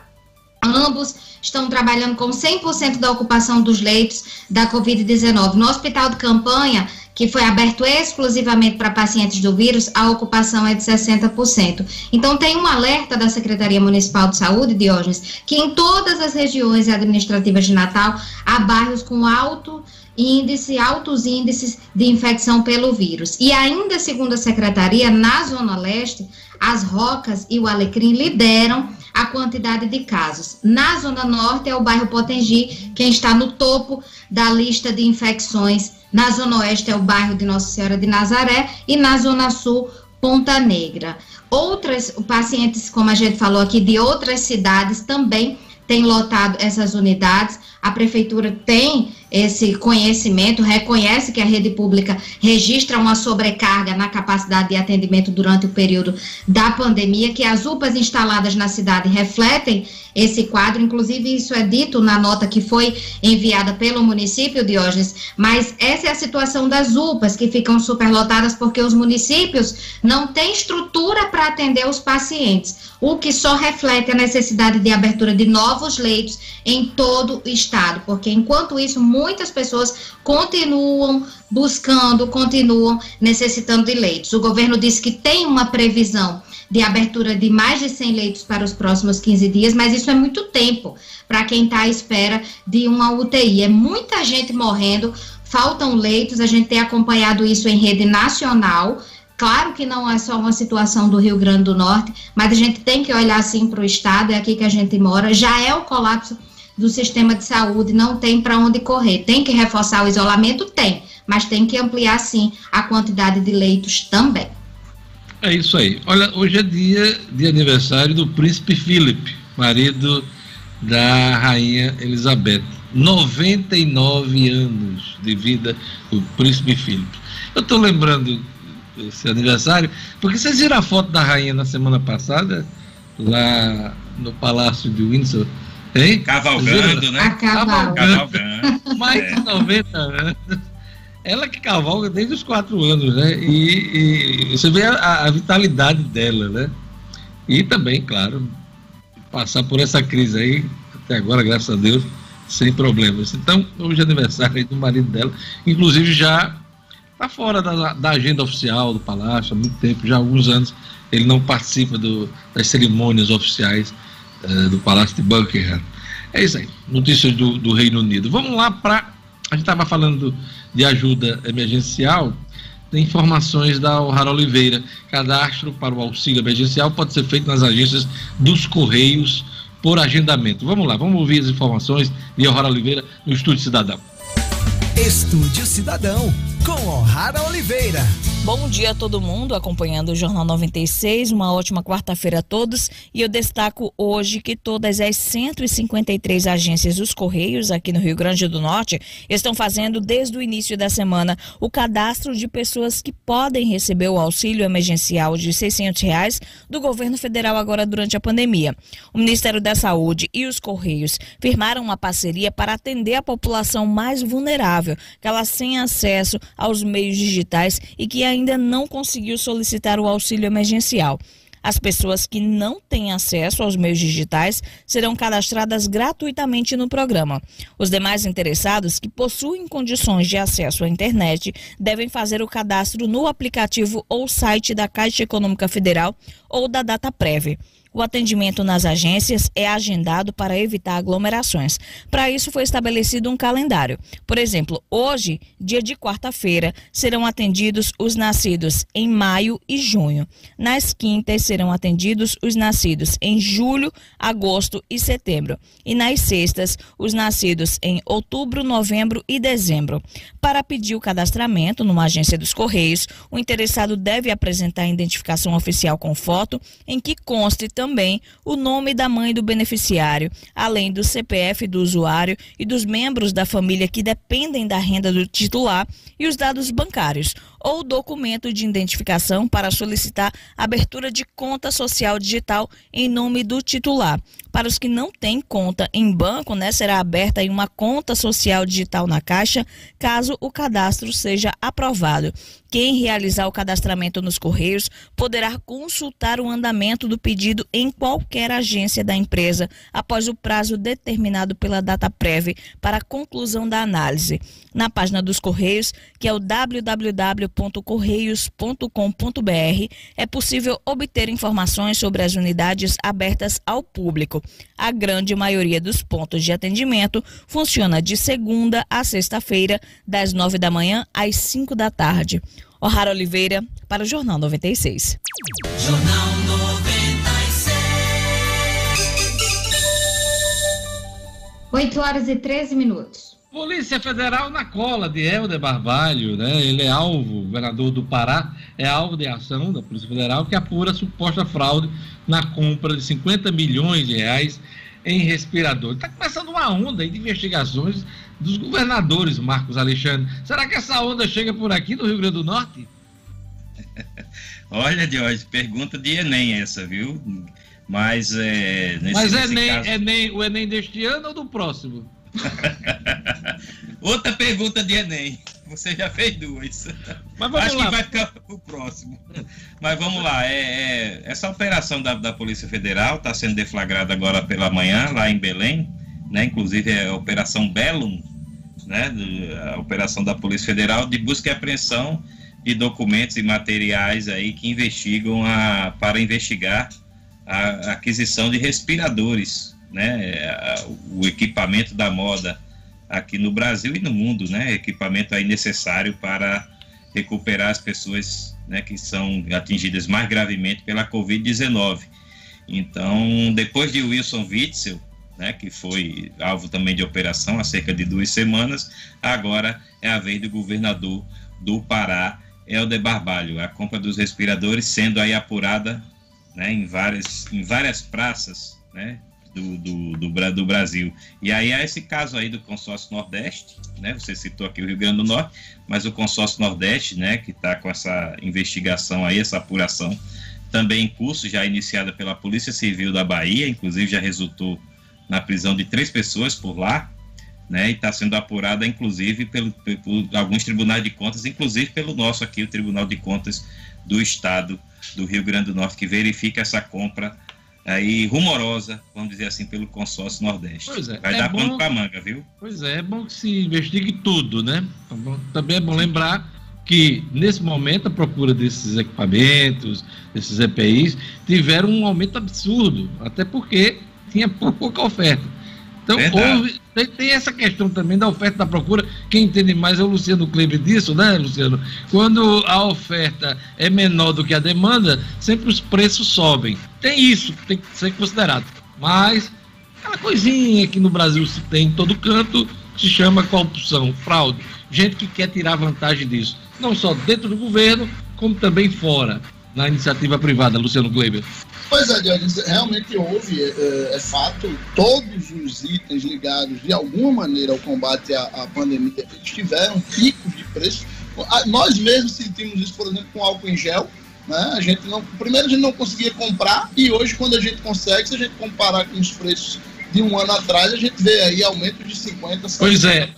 [0.63, 5.53] Ambos estão trabalhando com 100% da ocupação dos leitos da Covid-19.
[5.53, 10.75] No hospital de campanha, que foi aberto exclusivamente para pacientes do vírus, a ocupação é
[10.75, 11.85] de 60%.
[12.11, 16.89] Então, tem um alerta da Secretaria Municipal de Saúde, Diógenes, que em todas as regiões
[16.89, 19.81] administrativas de Natal há bairros com alto
[20.17, 23.37] índice, altos índices de infecção pelo vírus.
[23.39, 26.27] E ainda segundo a secretaria, na Zona Leste,
[26.59, 30.57] as Rocas e o Alecrim lideram a quantidade de casos.
[30.63, 35.93] Na Zona Norte é o bairro Potengi, quem está no topo da lista de infecções.
[36.15, 39.89] Na Zona Oeste é o bairro de Nossa Senhora de Nazaré e na Zona Sul,
[40.21, 41.17] Ponta Negra.
[41.49, 47.59] Outras pacientes, como a gente falou aqui, de outras cidades também têm lotado essas unidades.
[47.81, 54.69] A prefeitura tem esse conhecimento, reconhece que a rede pública registra uma sobrecarga na capacidade
[54.69, 56.13] de atendimento durante o período
[56.47, 61.99] da pandemia, que as UPAs instaladas na cidade refletem esse quadro, inclusive isso é dito
[61.99, 67.35] na nota que foi enviada pelo município, Diógenes, mas essa é a situação das UPAs,
[67.35, 73.33] que ficam superlotadas porque os municípios não têm estrutura para atender os pacientes, o que
[73.33, 78.79] só reflete a necessidade de abertura de novos leitos em todo o estado, porque enquanto
[78.79, 84.33] isso, muitas pessoas continuam buscando, continuam necessitando de leitos.
[84.33, 88.63] O governo disse que tem uma previsão de abertura de mais de 100 leitos para
[88.63, 90.95] os próximos 15 dias, mas isso é muito tempo
[91.27, 93.63] para quem está à espera de uma UTI.
[93.63, 95.13] É muita gente morrendo,
[95.43, 99.01] faltam leitos, a gente tem acompanhado isso em rede nacional.
[99.37, 102.79] Claro que não é só uma situação do Rio Grande do Norte, mas a gente
[102.79, 105.73] tem que olhar assim para o estado, é aqui que a gente mora, já é
[105.75, 106.37] o colapso
[106.77, 109.19] do sistema de saúde, não tem para onde correr.
[109.19, 110.65] Tem que reforçar o isolamento?
[110.65, 114.47] Tem, mas tem que ampliar sim a quantidade de leitos também.
[115.41, 116.01] É isso aí.
[116.05, 120.23] Olha, hoje é dia de aniversário do príncipe Philip, marido
[120.81, 122.63] da rainha Elizabeth.
[122.93, 125.75] 99 anos de vida
[126.09, 127.07] do príncipe Philip.
[127.53, 128.41] Eu estou lembrando
[128.97, 129.89] esse aniversário,
[130.21, 132.65] porque vocês viram a foto da rainha na semana passada,
[133.19, 135.45] lá no Palácio de Windsor?
[135.95, 136.21] Hein?
[136.23, 137.29] Cavalgando, né?
[137.39, 137.95] Cavalgando.
[137.95, 138.97] Cavalgando.
[138.97, 140.35] Mais de 90 anos
[141.25, 143.35] ela que cavalga desde os quatro anos, né?
[143.39, 146.69] E, e você vê a, a, vitalidade dela, né?
[147.47, 148.47] E também, claro,
[149.31, 152.03] passar por essa crise aí, até agora, graças a Deus,
[152.47, 153.33] sem problemas.
[153.33, 155.33] Então, hoje é aniversário do marido dela,
[155.65, 156.55] inclusive já
[157.11, 160.75] está fora da, da, agenda oficial do Palácio há muito tempo, já há alguns anos
[161.11, 163.93] ele não participa do, das cerimônias oficiais
[164.43, 165.81] uh, do Palácio de Buckingham.
[166.33, 168.29] É isso aí, notícias do, do Reino Unido.
[168.29, 169.13] Vamos lá para.
[169.51, 170.35] A gente estava falando
[170.73, 172.33] de ajuda emergencial,
[172.91, 174.83] tem informações da O'Hara Oliveira.
[175.09, 178.07] Cadastro para o auxílio emergencial pode ser feito nas agências
[178.39, 179.45] dos Correios
[179.81, 180.65] por agendamento.
[180.65, 183.99] Vamos lá, vamos ouvir as informações de O'Hara Oliveira no Estúdio Cidadão.
[184.97, 186.33] Estúdio Cidadão,
[186.65, 188.03] com O'Hara Oliveira.
[188.45, 191.31] Bom dia a todo mundo acompanhando o Jornal 96.
[191.31, 192.91] Uma ótima quarta-feira a todos.
[193.11, 198.47] E eu destaco hoje que todas as 153 agências dos Correios aqui no Rio Grande
[198.47, 203.65] do Norte estão fazendo desde o início da semana o cadastro de pessoas que podem
[203.65, 206.39] receber o auxílio emergencial de 600 reais
[206.69, 208.75] do governo federal agora durante a pandemia.
[209.11, 214.21] O Ministério da Saúde e os Correios firmaram uma parceria para atender a população mais
[214.21, 220.45] vulnerável, aquela sem acesso aos meios digitais e que ainda não conseguiu solicitar o auxílio
[220.45, 221.19] emergencial.
[221.65, 227.41] As pessoas que não têm acesso aos meios digitais serão cadastradas gratuitamente no programa.
[227.75, 233.25] Os demais interessados que possuem condições de acesso à internet devem fazer o cadastro no
[233.25, 236.15] aplicativo ou site da Caixa Econômica Federal
[236.47, 237.57] ou da Data Prévia.
[237.95, 241.79] O atendimento nas agências é agendado para evitar aglomerações.
[242.11, 243.97] Para isso foi estabelecido um calendário.
[244.27, 250.27] Por exemplo, hoje, dia de quarta-feira, serão atendidos os nascidos em maio e junho.
[250.57, 253.89] Nas quintas serão atendidos os nascidos em julho,
[254.19, 255.57] agosto e setembro.
[255.85, 260.03] E nas sextas, os nascidos em outubro, novembro e dezembro.
[260.41, 265.97] Para pedir o cadastramento numa agência dos Correios, o interessado deve apresentar a identificação oficial
[265.97, 271.03] com foto em que conste também também o nome da mãe do beneficiário, além do
[271.03, 276.27] CPF do usuário e dos membros da família que dependem da renda do titular e
[276.27, 283.09] os dados bancários ou documento de identificação para solicitar abertura de conta social digital em
[283.09, 284.21] nome do titular.
[284.51, 289.07] Para os que não têm conta em banco, né, será aberta uma conta social digital
[289.07, 289.65] na Caixa,
[289.97, 292.31] caso o cadastro seja aprovado.
[292.71, 299.03] Quem realizar o cadastramento nos Correios poderá consultar o andamento do pedido em qualquer agência
[299.03, 304.39] da empresa após o prazo determinado pela data prévia para a conclusão da análise.
[304.73, 306.39] Na página dos Correios, que é o
[307.55, 314.43] www.correios.com.br, é possível obter informações sobre as unidades abertas ao público.
[314.77, 320.69] A grande maioria dos pontos de atendimento funciona de segunda a sexta-feira, das nove da
[320.69, 322.41] manhã às cinco da tarde.
[322.81, 325.17] O'Hara Oliveira, para o Jornal 96.
[325.79, 327.65] Jornal 96.
[331.71, 333.34] 8 horas e 13 minutos.
[333.55, 336.61] Polícia Federal na cola de Helder Barbalho, né?
[336.61, 340.93] Ele é alvo, governador do Pará, é alvo de ação da Polícia Federal que apura
[340.93, 341.89] suposta fraude
[342.27, 344.59] na compra de 50 milhões de reais
[345.05, 345.93] em respirador.
[345.93, 348.05] Está começando uma onda de investigações
[348.41, 350.29] dos governadores, Marcos Alexandre.
[350.43, 352.85] Será que essa onda chega por aqui no Rio Grande do Norte?
[354.69, 357.23] Olha, Jorge, pergunta de Enem essa, viu?
[357.87, 358.99] Mas é.
[359.01, 359.89] Nesse, Mas Enem, caso...
[359.89, 362.13] Enem, o Enem deste ano ou do próximo?
[364.05, 365.39] Outra pergunta de Enem.
[365.65, 366.87] Você já fez duas.
[367.39, 367.85] Acho lá.
[367.85, 369.19] que vai ficar o próximo.
[369.81, 370.45] Mas vamos lá.
[370.45, 375.27] É, é essa operação da, da Polícia Federal está sendo deflagrada agora pela manhã, lá
[375.27, 375.89] em Belém.
[376.29, 376.45] Né?
[376.45, 378.21] Inclusive é a Operação Bellum,
[378.85, 379.11] né?
[379.73, 382.23] a operação da Polícia Federal de busca e apreensão
[382.63, 386.89] de documentos e materiais aí que investigam a, para investigar
[387.43, 390.31] a aquisição de respiradores, né?
[391.09, 392.63] o equipamento da moda
[393.17, 394.73] aqui no Brasil e no mundo, né?
[394.73, 396.67] Equipamento aí necessário para
[397.13, 402.01] recuperar as pessoas né, que são atingidas mais gravemente pela Covid-19.
[402.67, 404.99] Então, depois de Wilson Witzel,
[405.37, 408.91] né, que foi alvo também de operação há cerca de duas semanas,
[409.21, 411.25] agora é a vez do governador
[411.61, 413.59] do Pará, Helder Barbalho.
[413.59, 416.03] A compra dos respiradores sendo aí apurada
[416.55, 419.19] né, em, várias, em várias praças né,
[419.55, 421.13] do, do, do, do, Brasil.
[421.41, 424.13] E aí há esse caso aí do consórcio Nordeste, né?
[424.13, 427.75] Você citou aqui o Rio Grande do Norte, mas o consórcio Nordeste, né, que está
[427.75, 430.19] com essa investigação aí, essa apuração,
[430.69, 434.77] também em curso, já iniciada pela Polícia Civil da Bahia, inclusive já resultou
[435.29, 437.09] na prisão de três pessoas por lá,
[437.69, 437.89] né?
[437.89, 442.61] E está sendo apurada, inclusive, pelo, por alguns tribunais de contas, inclusive pelo nosso aqui,
[442.61, 443.65] o Tribunal de Contas
[444.05, 444.77] do Estado
[445.15, 447.37] do Rio Grande do Norte, que verifica essa compra
[447.85, 450.89] aí rumorosa, vamos dizer assim, pelo consórcio Nordeste.
[450.91, 452.43] Pois é, Vai é dar bom, pano para manga, viu?
[452.59, 454.83] Pois é, é bom que se investigue tudo, né?
[455.53, 456.51] Também é bom lembrar
[456.83, 463.99] que nesse momento a procura desses equipamentos, desses EPIs, tiveram um aumento absurdo, até porque
[464.31, 465.43] tinha pouca oferta.
[466.03, 469.05] Então, houve, tem, tem, essa questão também da oferta e da procura.
[469.29, 471.77] Quem entende mais é o Luciano Kleber disso, né, Luciano?
[472.09, 476.77] Quando a oferta é menor do que a demanda, sempre os preços sobem.
[477.01, 478.63] Tem isso, tem que ser considerado.
[478.97, 479.51] Mas,
[479.97, 482.65] aquela coisinha que no Brasil se tem em todo canto,
[482.97, 484.59] se chama corrupção, fraude.
[484.89, 486.57] Gente que quer tirar vantagem disso.
[486.79, 489.41] Não só dentro do governo, como também fora,
[489.75, 491.43] na iniciativa privada, Luciano Kleber.
[491.89, 497.73] Pois é, Dionísio, realmente houve, é, é, fato, todos os itens ligados de alguma maneira
[497.73, 501.05] ao combate à, à pandemia tiveram picos de preço.
[501.67, 504.09] Nós mesmos sentimos isso, por exemplo, com álcool em gel.
[504.47, 504.73] Né?
[504.75, 508.27] A gente não, primeiro a gente não conseguia comprar e hoje quando a gente consegue,
[508.27, 509.79] se a gente comparar com os preços
[510.11, 513.29] de um ano atrás, a gente vê aí aumento de 50, 60, Pois é,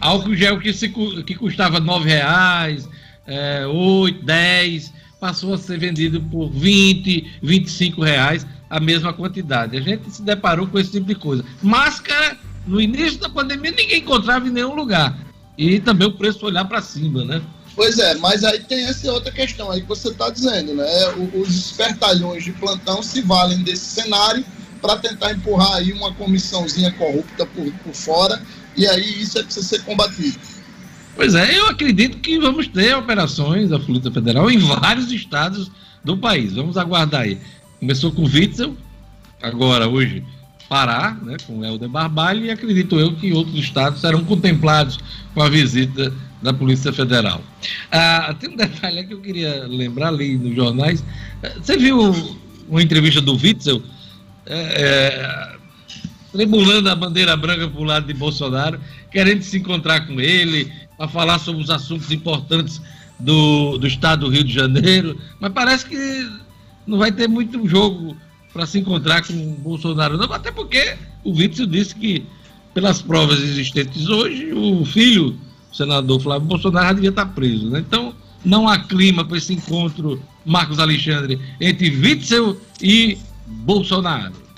[0.00, 2.88] álcool gel que, se, que custava R$ reais,
[3.26, 9.76] é, 8, 10 passou a ser vendido por 20, 25 reais a mesma quantidade.
[9.76, 11.44] A gente se deparou com esse tipo de coisa.
[11.62, 15.16] Máscara, no início da pandemia, ninguém encontrava em nenhum lugar.
[15.56, 17.42] E também o preço olhar para cima, né?
[17.74, 20.86] Pois é, mas aí tem essa outra questão aí que você está dizendo, né?
[21.34, 24.44] Os espertalhões de plantão se valem desse cenário
[24.82, 28.40] para tentar empurrar aí uma comissãozinha corrupta por, por fora,
[28.76, 30.38] e aí isso é precisa ser combatido.
[31.18, 35.68] Pois é, eu acredito que vamos ter operações da Polícia Federal em vários estados
[36.04, 36.52] do país.
[36.52, 37.36] Vamos aguardar aí.
[37.80, 38.76] Começou com Witzel,
[39.42, 40.22] agora hoje
[40.68, 45.00] Pará, né, com Helder Barbalho, e acredito eu que outros estados serão contemplados
[45.34, 47.42] com a visita da Polícia Federal.
[47.90, 51.02] Ah, tem um detalhe que eu queria lembrar ali nos jornais.
[51.56, 52.14] Você viu
[52.68, 53.82] uma entrevista do Witzel
[54.46, 55.56] é, é,
[56.30, 61.08] tremulando a bandeira branca para o lado de Bolsonaro, querendo se encontrar com ele, para
[61.08, 62.82] falar sobre os assuntos importantes
[63.18, 66.28] do, do estado do Rio de Janeiro, mas parece que
[66.86, 68.16] não vai ter muito jogo
[68.52, 72.26] para se encontrar com o Bolsonaro, não, até porque o Witzel disse que,
[72.74, 75.38] pelas provas existentes hoje, o filho,
[75.70, 77.70] o senador Flávio Bolsonaro, já devia estar preso.
[77.70, 77.80] Né?
[77.80, 78.14] Então,
[78.44, 84.48] não há clima para esse encontro, Marcos Alexandre, entre Witzel e Bolsonaro.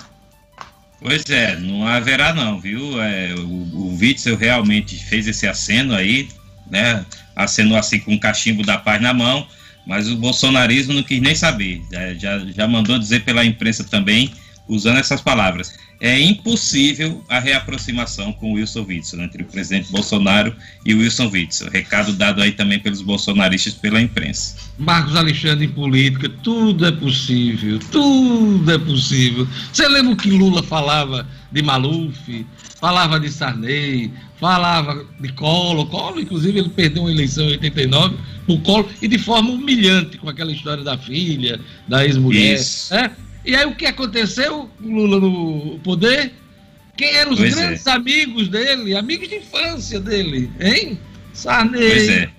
[1.01, 3.01] Pois é, não haverá não, viu?
[3.01, 6.29] É, o, o Witzel realmente fez esse aceno aí,
[6.71, 7.05] né?
[7.35, 9.45] Acenou assim com o cachimbo da paz na mão,
[9.85, 11.81] mas o bolsonarismo não quis nem saber.
[12.17, 14.31] Já, já mandou dizer pela imprensa também,
[14.71, 20.55] usando essas palavras é impossível a reaproximação com o Wilson Witzel, entre o presidente Bolsonaro
[20.83, 21.69] e o Wilson Witzel.
[21.69, 24.55] Recado dado aí também pelos bolsonaristas pela imprensa.
[24.79, 29.47] Marcos Alexandre em política, tudo é possível, tudo é possível.
[29.71, 32.47] Você lembra o que Lula falava de Maluf,
[32.79, 38.17] falava de Sarney, falava de Collor, Collor, inclusive, ele perdeu uma eleição em 89
[38.47, 42.59] por Collor, e de forma humilhante, com aquela história da filha, da ex-mulher.
[42.89, 43.11] É?
[43.45, 44.69] E aí o que aconteceu?
[44.81, 46.31] O Lula no poder
[46.97, 50.99] Quem eram os Pois grandes amigos dele, amigos de infância dele, hein?
[51.33, 51.79] Sarney.
[51.89, 52.29] Pois é.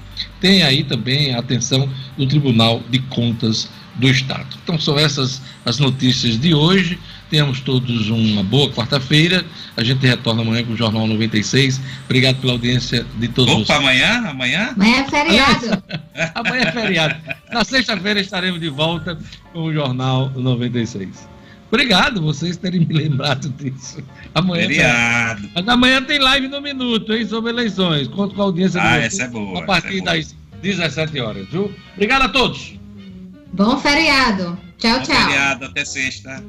[0.41, 4.47] tem aí também a atenção do Tribunal de Contas do Estado.
[4.63, 6.99] Então são essas as notícias de hoje.
[7.29, 9.45] Tenhamos todos uma boa quarta-feira.
[9.77, 11.81] A gente retorna amanhã com o Jornal 96.
[12.07, 13.79] Obrigado pela audiência de todos Opa, vocês.
[13.79, 14.29] amanhã?
[14.31, 14.75] Amanhã?
[14.75, 15.83] Amanhã é feriado.
[16.35, 17.17] amanhã é feriado.
[17.53, 19.19] Na sexta-feira estaremos de volta
[19.53, 21.29] com o Jornal 96.
[21.71, 24.03] Obrigado vocês terem me lembrado disso.
[24.35, 25.43] Amanhã Feriado.
[25.43, 25.51] Tem...
[25.55, 28.09] Mas amanhã tem live no Minuto, hein, sobre eleições.
[28.09, 29.63] Conto com a audiência ah, essa é boa.
[29.63, 31.73] A partir é das 17 horas, viu?
[31.95, 32.79] Obrigado a todos.
[33.53, 34.59] Bom feriado.
[34.79, 35.17] Tchau, Bom tchau.
[35.17, 36.43] feriado, até sexta.